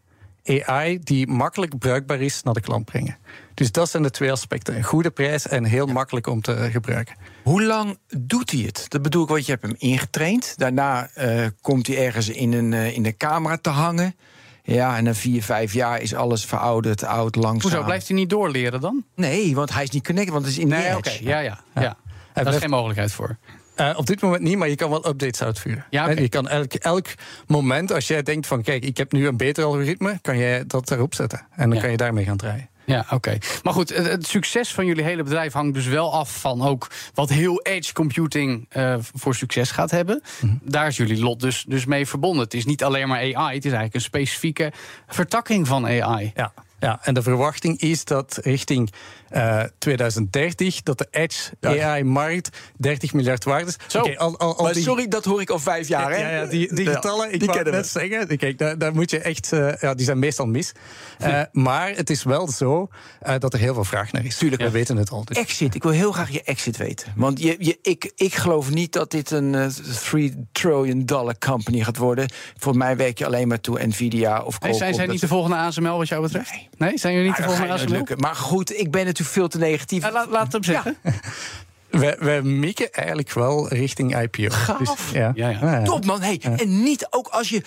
[0.45, 3.17] AI die makkelijk bruikbaar is naar de klant brengen.
[3.53, 4.75] Dus dat zijn de twee aspecten.
[4.75, 7.15] Een goede prijs en heel makkelijk om te gebruiken.
[7.43, 8.85] Hoe lang doet hij het?
[8.87, 10.53] Dat bedoel ik, want je hebt hem ingetraind.
[10.57, 14.15] Daarna uh, komt hij ergens in een, uh, in de camera te hangen.
[14.67, 17.71] Ja, en na vier, vijf jaar is alles verouderd, oud, langzaam.
[17.71, 19.03] Hoezo, blijft hij niet doorleren dan?
[19.15, 21.19] Nee, want hij is niet connected, want het is in nee, oké, okay.
[21.21, 21.81] ja, ja, ja.
[21.81, 21.97] ja.
[22.33, 23.37] Daar is geen mogelijkheid voor.
[23.77, 25.85] Uh, op dit moment niet, maar je kan wel updates uitvoeren.
[25.89, 26.21] Ja, okay.
[26.21, 27.07] Je kan elk, elk
[27.47, 28.61] moment, als jij denkt van...
[28.61, 31.39] kijk, ik heb nu een beter algoritme, kan jij dat erop zetten.
[31.51, 31.81] En dan ja.
[31.81, 32.69] kan je daarmee gaan draaien.
[32.85, 33.37] Ja, oké.
[33.63, 36.87] Maar goed, het, het, succes van jullie hele bedrijf hangt dus wel af van ook
[37.13, 40.21] wat heel edge computing uh, voor succes gaat hebben.
[40.41, 40.71] Mm -hmm.
[40.71, 42.43] Daar is jullie lot dus, dus mee verbonden.
[42.43, 44.71] Het is niet alleen maar AI, het is eigenlijk een specifieke
[45.07, 46.31] vertakking van AI.
[46.35, 46.53] Ja.
[46.79, 48.91] Ja, en de verwachting is dat richting
[49.31, 53.75] uh, 2030 dat de Edge AI-markt 30 miljard waard is.
[53.87, 53.99] Zo.
[53.99, 54.83] Okay, al, al, al die...
[54.83, 56.11] sorry, dat hoor ik al vijf jaar.
[56.11, 56.17] Hè?
[56.17, 59.51] Ja, ja, die, die getallen, ik wou net zeggen, kijk, daar, daar, moet je echt,
[59.53, 60.71] uh, ja, die zijn meestal mis.
[61.21, 62.87] Uh, maar het is wel zo
[63.27, 64.37] uh, dat er heel veel vraag naar is.
[64.37, 65.25] Tuurlijk, we weten het al.
[65.25, 65.37] Dus.
[65.37, 67.13] Exit, ik wil heel graag je exit weten.
[67.15, 69.71] Want je, je, ik, ik geloof niet dat dit een
[70.03, 72.29] 3 trillion dollar company gaat worden.
[72.57, 75.55] Voor mij werk je alleen maar toe Nvidia of Nee, zijn zij niet de volgende
[75.55, 76.51] ASML wat jou betreft?
[76.51, 78.05] Nee, nee zijn jullie niet de volgende ASML?
[78.17, 80.03] Maar goed, ik ben natuurlijk veel te negatief.
[80.03, 80.97] Ja, laat, laat het hem zeggen.
[81.03, 81.11] Ja.
[81.99, 84.49] Wij, wij mikken eigenlijk wel richting IPO.
[84.49, 84.77] Gaaf.
[84.77, 85.31] Dus, ja.
[85.35, 85.83] Ja, ja.
[85.83, 86.21] Top man.
[86.21, 87.61] Hey, En niet ook als je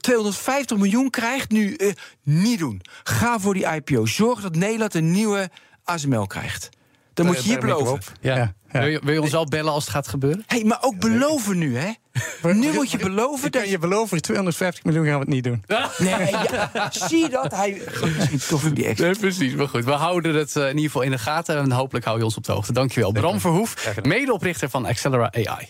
[0.00, 1.92] 250 miljoen krijgt, nu uh,
[2.22, 2.80] niet doen.
[3.02, 4.06] Ga voor die IPO.
[4.06, 5.50] Zorg dat Nederland een nieuwe
[5.84, 6.68] ASML krijgt.
[7.14, 8.02] Dan moet je hier beloven.
[8.20, 8.54] Ja.
[8.72, 8.80] Ja.
[8.80, 10.44] Wil, je, wil je ons wel bellen als het gaat gebeuren?
[10.46, 11.92] Hey, maar ook beloven nu, hè?
[12.42, 15.28] Nu moet je beloven Ik dat kan je beloven, voor 250 miljoen gaan we het
[15.28, 15.64] niet doen.
[15.98, 16.30] Nee,
[16.72, 17.54] ja, zie je dat?
[17.54, 17.82] Hij
[18.16, 19.06] misschien toch die extra.
[19.06, 19.54] Nee, precies.
[19.54, 21.56] Maar goed, we houden het eh, in ieder geval in de gaten.
[21.56, 22.72] En hopelijk hou je ons op de hoogte.
[22.72, 23.12] Dankjewel.
[23.12, 25.68] Bram Verhoef, medeoprichter van Accelera AI.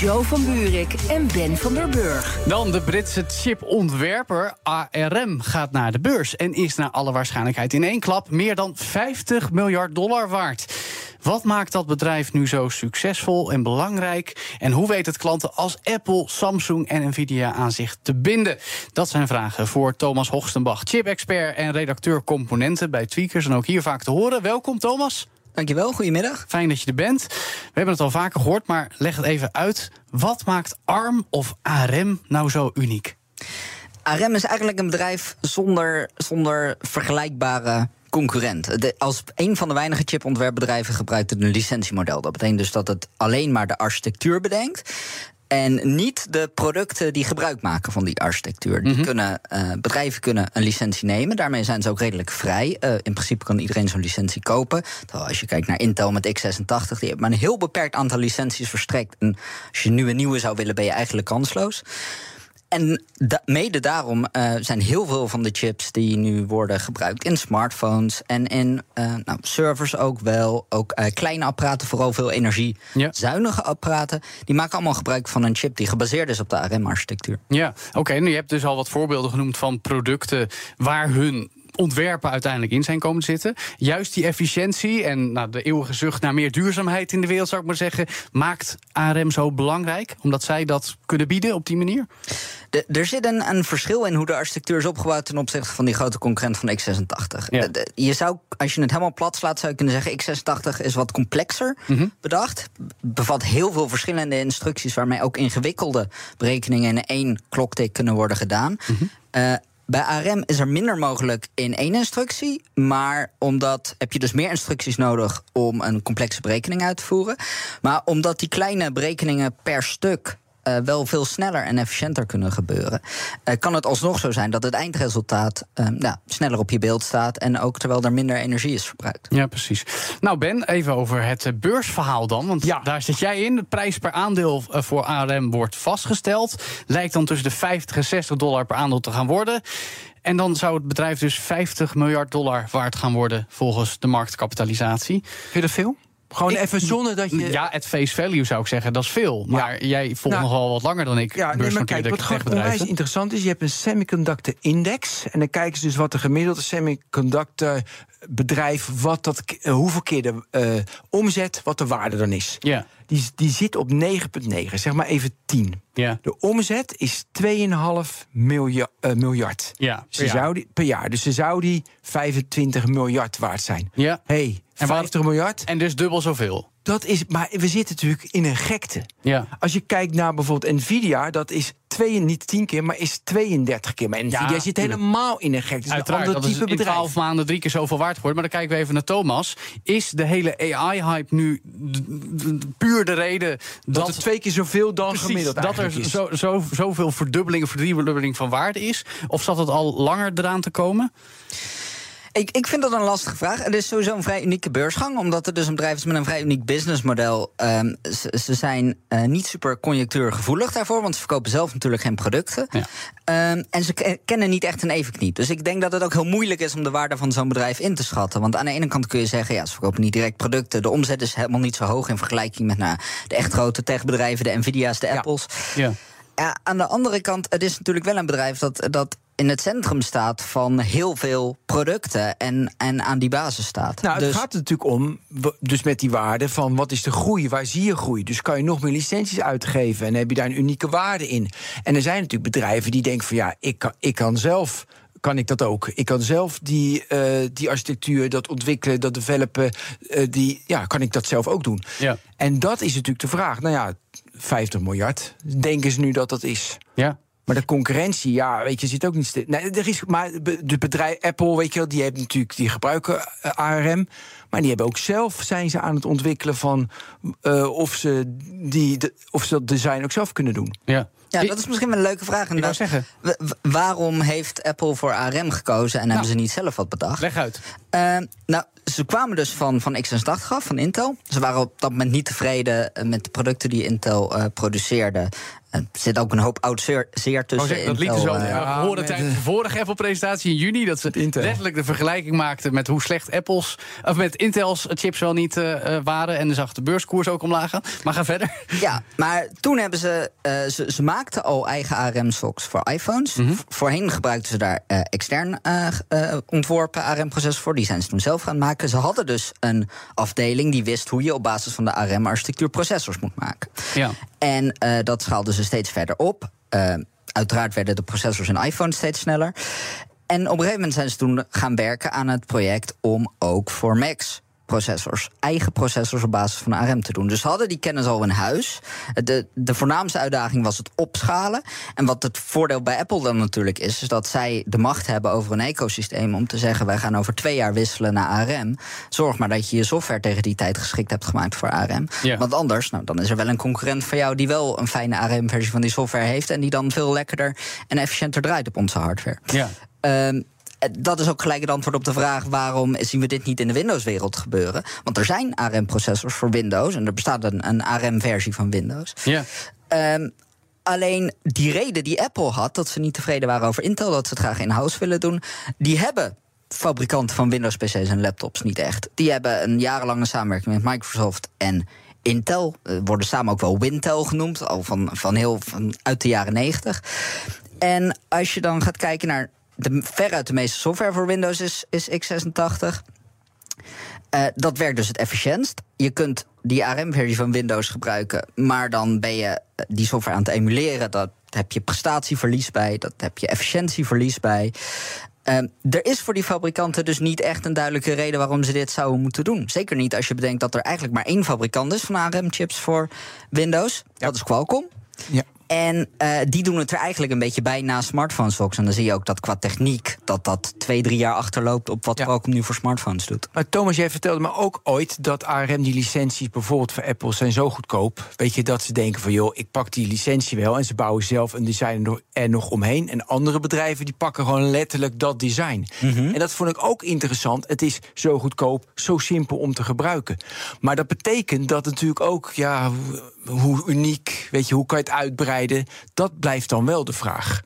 [0.00, 2.42] Joe van Buurik en Ben van der Burg.
[2.46, 6.36] Dan de Britse chipontwerper ARM gaat naar de beurs...
[6.36, 10.74] en is naar alle waarschijnlijkheid in één klap meer dan 50 miljard dollar waard.
[11.22, 14.56] Wat maakt dat bedrijf nu zo succesvol en belangrijk?
[14.58, 18.58] En hoe weet het klanten als Apple, Samsung en Nvidia aan zich te binden?
[18.92, 23.46] Dat zijn vragen voor Thomas Hoogstenbach, chip-expert en redacteur componenten bij Tweakers.
[23.46, 24.42] En ook hier vaak te horen.
[24.42, 25.28] Welkom, Thomas.
[25.52, 26.44] Dankjewel, goedemiddag.
[26.48, 27.26] Fijn dat je er bent.
[27.26, 29.90] We hebben het al vaker gehoord, maar leg het even uit.
[30.10, 33.16] Wat maakt ARM of ARM nou zo uniek?
[34.02, 38.80] ARM is eigenlijk een bedrijf zonder, zonder vergelijkbare concurrent.
[38.80, 42.20] De, als een van de weinige chipontwerpbedrijven gebruikt het een licentiemodel.
[42.20, 44.94] Dat betekent dus dat het alleen maar de architectuur bedenkt.
[45.50, 48.82] En niet de producten die gebruik maken van die architectuur.
[48.82, 51.36] Die kunnen, eh, bedrijven kunnen een licentie nemen.
[51.36, 52.76] Daarmee zijn ze ook redelijk vrij.
[52.80, 54.82] Eh, in principe kan iedereen zo'n licentie kopen.
[55.06, 58.18] Terwijl als je kijkt naar Intel met x86, die heeft maar een heel beperkt aantal
[58.18, 59.16] licenties verstrekt.
[59.18, 59.36] En
[59.70, 61.82] als je nu een nieuwe zou willen, ben je eigenlijk kansloos.
[62.70, 67.24] En da- mede daarom eh, zijn heel veel van de chips die nu worden gebruikt
[67.24, 70.66] in smartphones en in eh, nou, servers ook wel.
[70.68, 74.20] Ook eh, kleine apparaten, vooral veel energiezuinige apparaten.
[74.44, 77.38] Die maken allemaal gebruik van een chip die gebaseerd is op de ARM-architectuur.
[77.48, 78.12] Ja, oké.
[78.12, 81.50] nu je hebt dus al wat voorbeelden genoemd van producten waar hun
[81.80, 83.54] ontwerpen uiteindelijk in zijn komen zitten.
[83.76, 87.60] Juist die efficiëntie en nou, de eeuwige zucht naar meer duurzaamheid in de wereld, zou
[87.60, 92.06] ik maar zeggen, maakt ARM zo belangrijk, omdat zij dat kunnen bieden op die manier.
[92.70, 95.84] De- er zit een, een verschil in hoe de architectuur is opgebouwd ten opzichte van
[95.84, 97.44] die grote concurrent van x86.
[97.48, 97.60] Ja.
[97.60, 100.80] De- de- je zou, als je het helemaal plat slaat, zou je kunnen zeggen: x86
[100.84, 102.06] is wat complexer Mhm.
[102.20, 102.68] bedacht.
[103.00, 108.76] Bevat heel veel verschillende instructies waarmee ook ingewikkelde berekeningen in één kloktik kunnen worden gedaan.
[108.86, 109.04] Mhm.
[109.30, 109.52] Eh,
[109.90, 112.62] bij ARM is er minder mogelijk in één instructie.
[112.74, 117.36] Maar omdat heb je dus meer instructies nodig om een complexe berekening uit te voeren.
[117.82, 123.00] Maar omdat die kleine berekeningen per stuk eh, wel veel sneller en efficiënter kunnen gebeuren,
[123.44, 127.02] eh, kan het alsnog zo zijn dat het eindresultaat eh, nou, sneller op je beeld
[127.02, 127.38] staat.
[127.38, 129.26] En ook terwijl er minder energie is verbruikt.
[129.30, 129.84] Ja, precies.
[130.20, 132.46] Nou, Ben, even over het beursverhaal dan.
[132.46, 133.56] Want daar zit jij in.
[133.56, 136.62] De prijs per aandeel voor ARM wordt vastgesteld.
[136.86, 139.60] Lijkt dan tussen de 50 en 60 dollar per aandeel te gaan worden.
[140.22, 145.22] En dan zou het bedrijf dus 50 miljard dollar waard gaan worden volgens de marktkapitalisatie.
[145.24, 145.96] Vind je dat veel?
[146.34, 147.50] Gewoon even zonder dat je...
[147.50, 149.44] Ja, het face value zou ik zeggen, dat is veel.
[149.48, 151.34] Maar jij volgt Nou, nogal wat langer dan ik.
[151.34, 153.42] Ja, nee, maar kijk, wat gewoon onwijs interessant is...
[153.42, 155.24] je hebt een semiconductor index...
[155.30, 157.82] en dan kijken ze dus wat de gemiddelde semiconductor
[158.28, 158.88] bedrijf...
[159.00, 160.74] Wat dat, eh, hoeveel keer de eh,
[161.08, 162.56] omzet, wat de waarde dan is.
[162.58, 162.86] Ja.
[163.06, 165.82] Die, die zit op 9,9, zeg maar even 10.
[165.94, 166.18] Ja.
[166.22, 169.72] De omzet is 2,5 miljard, eh, miljard.
[169.74, 170.42] Ja, Ze per jaar.
[170.42, 171.10] zou die, per jaar.
[171.10, 173.90] Dus ze zou die 25 miljard waard zijn.
[173.94, 174.20] Ja.
[174.24, 175.64] hey, En waar- 50 miljard.
[175.64, 176.68] En dus dubbel zoveel.
[176.82, 179.02] Dat is, maar we zitten natuurlijk in een gekte.
[179.20, 179.46] Ja.
[179.58, 183.94] Als je kijkt naar bijvoorbeeld Nvidia, dat is twee, niet 10 keer, maar is 32
[183.94, 184.08] keer.
[184.08, 185.90] Maar Nvidia zit helemaal in een gekte.
[185.92, 186.82] Uiteraard, een dat is in bedrijf.
[186.90, 188.40] 12 maanden drie keer zoveel waard geworden.
[188.40, 189.56] Maar dan kijken we even naar Thomas.
[189.82, 191.62] Is de hele AI-hype nu
[192.78, 196.10] puur de reden dat, twee keer zoveel dan Precies, gemiddeld dat er is.
[196.10, 199.04] zo, zo, zoveel verdubbeling of verdriedubbelling van waarde is?
[199.26, 201.12] Of zat het al langer eraan te komen?
[202.32, 203.64] Ik, ik vind dat een lastige vraag.
[203.64, 206.24] Het is sowieso een vrij unieke beursgang, omdat het dus een bedrijf is met een
[206.24, 207.52] vrij uniek businessmodel.
[207.56, 212.14] Ehm, ze, ze zijn eh, niet super conjunctuurgevoelig daarvoor, want ze verkopen zelf natuurlijk geen
[212.14, 212.66] producten.
[213.24, 215.32] Ehm, en ze ke- kennen niet echt een evenknie.
[215.32, 217.78] Dus ik denk dat het ook heel moeilijk is om de waarde van zo'n bedrijf
[217.78, 218.40] in te schatten.
[218.40, 220.82] Want aan de ene kant kun je zeggen, ja, ze verkopen niet direct producten.
[220.82, 224.44] De omzet is helemaal niet zo hoog in vergelijking met nou, de echt grote techbedrijven,
[224.44, 225.46] de Nvidia's, de Apples.
[225.74, 225.92] Ja.
[226.36, 229.60] Ja, aan de andere kant, het is natuurlijk wel een bedrijf dat, dat in het
[229.60, 234.02] centrum staat van heel veel producten en, en aan die basis staat.
[234.02, 235.18] Nou, het dus, gaat er natuurlijk om,
[235.60, 238.22] dus met die waarde van wat is de groei, waar zie je groei?
[238.24, 241.50] Dus kan je nog meer licenties uitgeven en heb je daar een unieke waarde in?
[241.82, 244.86] En er zijn natuurlijk bedrijven die denken van ja, ik kan, ik kan zelf.
[245.20, 245.88] Kan ik dat ook?
[245.88, 249.70] Ik kan zelf die, eh, die architectuur, dat ontwikkelen, dat developen,
[250.08, 251.82] eh, die, ja, kan ik dat zelf ook doen?
[251.98, 252.16] Ja.
[252.36, 253.60] En dat is natuurlijk de vraag.
[253.60, 253.92] Nou ja,
[254.34, 256.78] 50 miljard, denken ze nu dat dat is?
[256.94, 257.18] Ja.
[257.50, 259.44] Maar de concurrentie, ja, weet je, zit ook niet stil.
[259.46, 260.30] Nee, er is, maar
[260.62, 264.08] de bedrijf Apple, weet je wel, die hebben natuurlijk, die gebruiken eh, ARM.
[264.50, 266.90] Maar die hebben ook zelf zijn ze aan het ontwikkelen van
[267.42, 268.22] uh, of ze
[268.70, 270.74] die de, of ze dat design ook zelf kunnen doen.
[270.84, 271.08] Ja.
[271.28, 272.50] Ja, dat is misschien wel een leuke vraag.
[272.50, 273.06] Ik wou zeggen.
[273.62, 276.18] Waarom heeft Apple voor ARM gekozen en Nou.
[276.18, 277.20] hebben ze niet zelf wat bedacht?
[277.20, 277.60] Leg uit.
[277.90, 281.16] Uh, nou, ze kwamen dus van, van x86 af, van Intel.
[281.28, 285.28] Ze waren op dat moment niet tevreden eh, met de producten die Intel uh, produceerde.
[285.70, 287.70] Er zit ook een hoop oud zeer, zeer tussen.
[287.70, 290.84] Oh, zeg, dat lieten ze uh, horen tijdens de vorige Apple-presentatie in juni.
[290.84, 291.42] Dat ze Intel.
[291.42, 295.98] letterlijk de vergelijking maakten met hoe slecht Apple's, of met Intel's chips wel niet uh,
[296.04, 296.38] waren.
[296.38, 297.82] En dan zag de beurskoers ook omlaag gaan.
[298.04, 298.50] Maar ga verder.
[298.80, 300.30] Ja, maar toen hebben ze.
[300.42, 303.34] Uh, ze, ze maakten al eigen ARM-socks voor iPhones.
[303.34, 303.56] Mm -hmm.
[303.68, 305.60] Voorheen gebruikten ze daar extern
[306.46, 307.74] ontworpen ARM-processors voor.
[307.74, 308.79] Die zijn ze toen zelf gaan maken.
[308.88, 313.18] Ze hadden dus een afdeling die wist hoe je op basis van de ARM-architectuur processors
[313.18, 313.70] moet maken.
[313.94, 314.10] Ja.
[314.38, 316.50] En dat schaalden ze steeds verder op.
[316.74, 316.94] Uh,
[317.32, 319.54] uiteraard werden de processors in iPhone steeds sneller.
[320.26, 323.70] En op een gegeven moment zijn ze toen gaan werken aan het project om ook
[323.70, 327.26] voor Macs processors, eigen processors op basis van ARM te doen.
[327.26, 328.80] Dus ze hadden die kennis al in huis.
[329.14, 331.62] De, de voornaamste uitdaging was het opschalen.
[331.94, 335.30] En wat het voordeel bij Apple dan natuurlijk is, is dat zij de macht hebben
[335.30, 338.76] over een ecosysteem om te zeggen: wij gaan over twee jaar wisselen naar ARM.
[339.08, 342.08] Zorg maar dat je je software tegen die tijd geschikt hebt gemaakt voor ARM.
[342.22, 342.36] Ja.
[342.36, 345.18] Want anders, nou, dan is er wel een concurrent van jou die wel een fijne
[345.18, 347.56] ARM-versie van die software heeft en die dan veel lekkerder
[347.88, 349.38] en efficiënter draait op onze hardware.
[349.44, 349.68] Ja.
[350.00, 350.44] Um,
[350.98, 353.66] dat is ook gelijk het antwoord op de vraag waarom zien we dit niet in
[353.66, 354.82] de Windows-wereld gebeuren.
[355.04, 359.12] Want er zijn ARM-processors voor Windows en er bestaat een, een ARM-versie van Windows.
[359.24, 359.44] Ja.
[360.14, 360.32] Um,
[360.82, 364.34] alleen die reden die Apple had, dat ze niet tevreden waren over Intel, dat ze
[364.34, 365.42] het graag in-house willen doen,
[365.78, 366.36] die hebben
[366.68, 369.08] fabrikanten van Windows-PC's en laptops niet echt.
[369.14, 371.88] Die hebben een jarenlange samenwerking met Microsoft en
[372.22, 372.74] Intel.
[373.04, 377.02] Worden samen ook wel Wintel genoemd, al van, van heel van uit de jaren 90.
[377.78, 379.50] En als je dan gaat kijken naar
[379.80, 382.86] de, veruit de meeste software voor Windows is, is x86.
[384.34, 385.80] Uh, dat werkt dus het efficiëntst.
[385.96, 390.52] Je kunt die ARM-versie van Windows gebruiken, maar dan ben je die software aan het
[390.52, 391.10] emuleren.
[391.10, 394.72] Dat heb je prestatieverlies bij, dat heb je efficiëntieverlies bij.
[395.44, 395.56] Uh,
[395.90, 399.20] er is voor die fabrikanten dus niet echt een duidelijke reden waarom ze dit zouden
[399.20, 399.68] moeten doen.
[399.68, 403.08] Zeker niet als je bedenkt dat er eigenlijk maar één fabrikant is van ARM-chips voor
[403.50, 404.02] Windows.
[404.06, 404.26] Ja.
[404.26, 404.88] Dat is Qualcomm.
[405.30, 405.42] Ja.
[405.70, 408.54] En uh, die doen het er eigenlijk een beetje bij na smartphones.
[408.54, 408.78] Fox.
[408.78, 412.04] En dan zie je ook dat qua techniek dat dat twee, drie jaar achterloopt op
[412.04, 412.24] wat ja.
[412.24, 413.48] Qualcomm nu voor smartphones doet.
[413.52, 417.52] Maar Thomas, jij vertelde me ook ooit dat ARM die licenties bijvoorbeeld voor Apple zijn
[417.52, 418.28] zo goedkoop.
[418.36, 420.76] Weet je, dat ze denken van joh, ik pak die licentie wel.
[420.76, 423.08] En ze bouwen zelf een design er nog omheen.
[423.08, 425.86] En andere bedrijven die pakken gewoon letterlijk dat design.
[426.00, 426.06] Mhm.
[426.06, 426.32] Mm -hmm.
[426.32, 427.68] En dat vond ik ook interessant.
[427.68, 430.36] Het is zo goedkoop, zo simpel om te gebruiken.
[430.80, 432.90] Maar dat betekent dat natuurlijk ook, ja,
[433.46, 435.86] hoe uniek, weet je, hoe kan je het uitbreiden?
[436.14, 437.62] Dat blijft dan wel de vraag.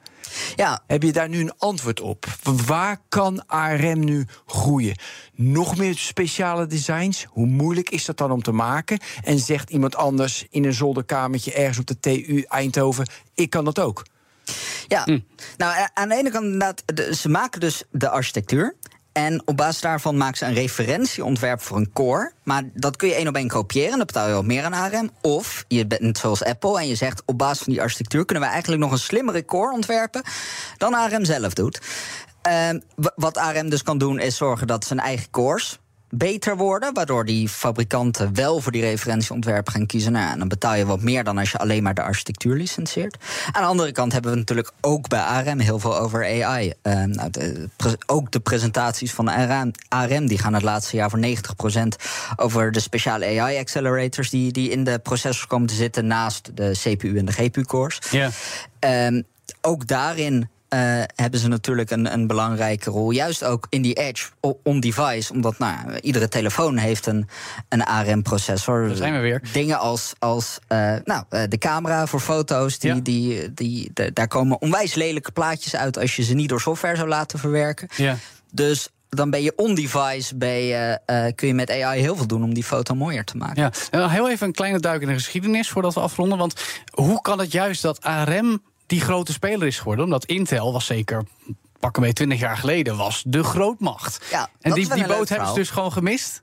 [0.57, 0.83] Ja.
[0.87, 2.27] Heb je daar nu een antwoord op?
[2.67, 4.99] Waar kan ARM nu groeien?
[5.35, 7.27] Nog meer speciale designs?
[7.29, 8.99] Hoe moeilijk is dat dan om te maken?
[9.23, 13.79] En zegt iemand anders in een zolderkamertje ergens op de TU Eindhoven: ik kan dat
[13.79, 14.05] ook.
[14.89, 15.21] Ja, hm.
[15.57, 16.83] nou aan de ene kant inderdaad,
[17.17, 18.77] ze maken dus de architectuur.
[19.15, 22.33] En op basis daarvan maken ze een referentieontwerp voor een core.
[22.43, 23.91] Maar dat kun je één op één kopiëren.
[23.91, 25.11] En dan betaal je wat meer aan ARM.
[25.21, 27.23] Of je bent zoals Apple en je zegt...
[27.27, 30.23] op basis van die architectuur kunnen we eigenlijk nog een slimmere core ontwerpen...
[30.77, 31.81] dan ARM zelf doet.
[32.49, 32.81] Uh,
[33.15, 35.79] wat ARM dus kan doen is zorgen dat zijn eigen cores
[36.17, 40.13] beter worden, waardoor die fabrikanten wel voor die referentieontwerpen gaan kiezen.
[40.13, 43.17] Nou, en dan betaal je wat meer dan als je alleen maar de architectuur licenseert.
[43.53, 46.73] Aan de andere kant hebben we natuurlijk ook bij ARM heel veel over AI.
[46.83, 47.69] Uh, nou, de,
[48.07, 51.89] ook de presentaties van ARM, ARM die gaan het laatste jaar voor 90%
[52.37, 57.19] over de speciale AI-accelerators die, die in de processors komen te zitten naast de CPU
[57.19, 57.99] en de GPU-cores.
[58.11, 58.31] Ja.
[59.07, 59.25] Um,
[59.61, 63.11] ook daarin uh, hebben ze natuurlijk een, een, belangrijke rol.
[63.11, 64.29] Juist ook in die edge
[64.63, 65.33] on-device.
[65.33, 67.29] Omdat nou, iedere telefoon heeft een,
[67.69, 68.87] een ARM-processor.
[68.87, 69.43] Daar zijn we weer.
[69.53, 72.79] Dingen als, als uh, nou, uh, de camera voor foto's.
[72.79, 73.01] Die, Ja.
[73.01, 75.99] die, die, de- daar komen onwijs lelijke plaatjes uit...
[75.99, 77.89] als je ze niet door software zou laten verwerken.
[77.97, 78.17] Ja.
[78.53, 80.39] Dus dan ben je on-device,
[81.07, 82.43] eh, kun je met AI heel veel doen...
[82.43, 83.73] om die foto mooier te maken.
[83.91, 86.39] Ja, heel even een kleine duik in de geschiedenis voordat we afronden.
[86.39, 86.63] Want
[86.93, 90.05] hoe kan het juist dat ARM die grote speler is geworden?
[90.05, 91.25] Omdat Intel was zeker
[91.81, 94.25] pakken mee 20 jaar geleden was de grootmacht.
[94.31, 96.43] Ja, en die, die een boot hebben ze dus gewoon gemist.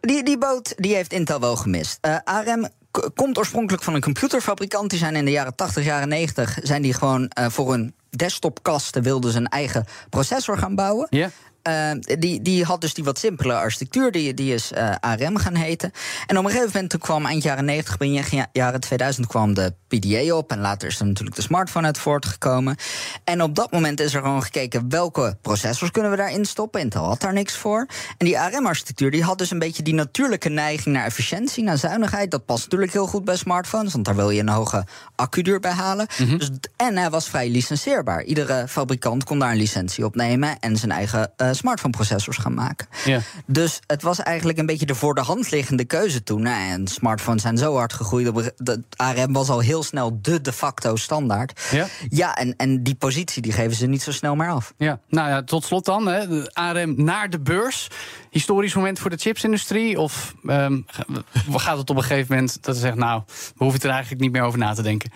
[0.00, 1.98] Die, die boot die heeft Intel wel gemist.
[2.00, 2.68] Eh, ARM
[3.14, 4.90] komt oorspronkelijk van een computerfabrikant.
[4.90, 6.58] Die zijn in de jaren 80, jaren 90...
[6.62, 9.02] zijn die gewoon eh, voor hun desktopkasten...
[9.02, 11.06] wilden ze een eigen processor gaan bouwen.
[11.10, 11.30] Ja.
[11.62, 14.12] Eh, die, die had dus die wat simpele architectuur.
[14.12, 15.92] Die, die is eh, ARM gaan heten.
[16.26, 19.74] En op een gegeven moment toen kwam eind jaren 90, begin jaren 2000 kwam de
[19.88, 20.50] PDA op.
[20.50, 22.76] En later is er natuurlijk de smartphone uit voortgekomen.
[23.24, 26.80] En op dat moment is er gewoon gekeken welke processors kunnen we daarin stoppen.
[26.80, 27.86] Intel had daar niks voor.
[28.18, 32.30] En die ARM-architectuur die had dus een beetje die natuurlijke neiging naar efficiëntie, naar zuinigheid.
[32.30, 34.84] Dat past natuurlijk heel goed bij smartphones, want daar wil je een hoge
[35.16, 36.06] accuduur bij halen.
[36.38, 38.22] dus, en hij was vrij licentieerbaar.
[38.22, 42.86] Iedere fabrikant kon daar een licentie op nemen en zijn eigen uh, smartphone-processors gaan maken.
[43.04, 43.20] Ja.
[43.46, 46.42] Dus het was eigenlijk een beetje de voor de hand liggende keuze toen.
[46.42, 48.52] Nou, en smartphones zijn zo hard gegroeid.
[48.56, 51.60] Dat ARM was al heel snel de de facto standaard.
[51.70, 54.74] Ja, ja en, en die positie die geven ze niet zo snel meer af.
[54.76, 56.06] Ja, nou ja, tot slot dan.
[56.06, 56.28] Hè.
[56.28, 57.88] De ARM naar de beurs.
[58.30, 60.00] Historisch moment voor de chipsindustrie?
[60.00, 60.86] Of um,
[61.50, 62.96] gaat het op een gegeven moment dat ze zegt...
[62.96, 65.10] nou, we hoeven er eigenlijk niet meer over na te denken?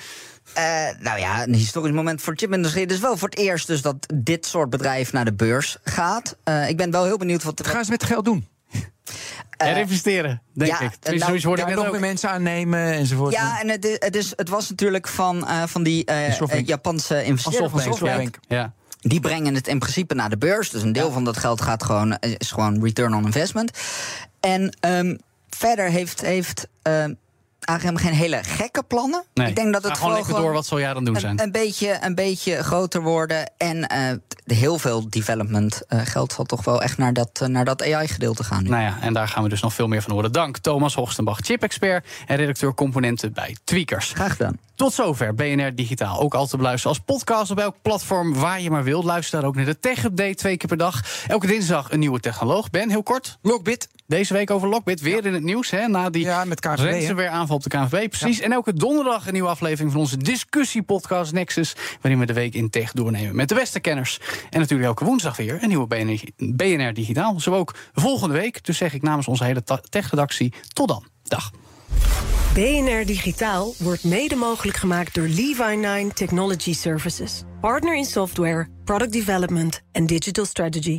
[0.59, 0.63] Uh,
[1.01, 2.83] nou ja, een historisch moment voor de chipindustrie.
[2.83, 6.37] Het is wel voor het eerst dus dat dit soort bedrijf naar de beurs gaat.
[6.45, 7.59] Uh, ik ben wel heel benieuwd wat...
[7.59, 8.47] Wat gaan ze met het geld doen?
[9.63, 10.81] Uh, investeren, denk ja, ik.
[10.81, 13.33] nou, Tenminste, word ik nog meer mensen aannemen enzovoort.
[13.33, 17.25] Ja, en het, is, het, is, het was natuurlijk van, uh, van die uh, Japanse
[17.25, 18.31] investeerders.
[18.49, 18.73] Ja.
[19.01, 20.71] Die brengen het in principe naar de beurs.
[20.71, 23.71] Dus een deel van dat geld gaat gewoon, is gewoon return on investment.
[24.41, 26.69] En um, verder heeft, heeft
[27.67, 29.25] ARM geen hele gekke plannen.
[29.35, 29.49] Nee.
[29.49, 31.39] Ik denk dat het gewoon lekker door wat zal jij dan doen zijn.
[31.39, 33.51] Een, een, beetje, een beetje groter worden.
[33.57, 37.65] En uh, heel veel development uh, geld zal toch wel echt naar dat, uh, naar
[37.65, 38.63] dat AI-gedeelte gaan.
[38.63, 38.69] Nu.
[38.69, 40.33] Nou ja, en daar gaan we dus nog veel meer van horen.
[40.33, 44.13] Dank Thomas Hoogstenbach, chip-expert en redacteur componenten bij Tweakers.
[44.13, 44.59] Graag gedaan.
[44.75, 46.21] Tot zover BNR Digitaal.
[46.21, 49.05] Ook altijd te beluisteren als podcast op elk platform waar je maar wilt.
[49.05, 51.25] Luister daar ook naar de Tech Update twee keer per dag.
[51.27, 52.71] Elke dinsdag een nieuwe technoloog.
[52.71, 53.39] Ben, heel kort.
[53.43, 53.89] Lockbit.
[54.07, 55.01] Deze week over Lockbit.
[55.01, 55.23] Weer ja.
[55.23, 55.89] in het nieuws, hè?
[55.89, 58.09] Na die ja, met KVB, ransomware aanval op de KNVB.
[58.09, 58.39] Precies.
[58.39, 58.45] Ja.
[58.45, 61.77] En elke donderdag een nieuwe aflevering van onze discussiepodcast Nexus.
[62.01, 64.21] Waarin we de week in tech doornemen met de beste kenners.
[64.51, 67.41] En natuurlijk elke woensdag weer een nieuwe BNR, BNR Digitaal.
[67.41, 68.65] Zo ook volgende week.
[68.65, 71.05] Dus zeg ik namens onze hele tech-redactie tot dan.
[71.23, 71.51] Dag.
[72.55, 77.43] BNR Digitaal wordt mede mogelijk gemaakt door Levi9 Technology Services.
[77.61, 80.99] Partner in software, product development en digital strategy.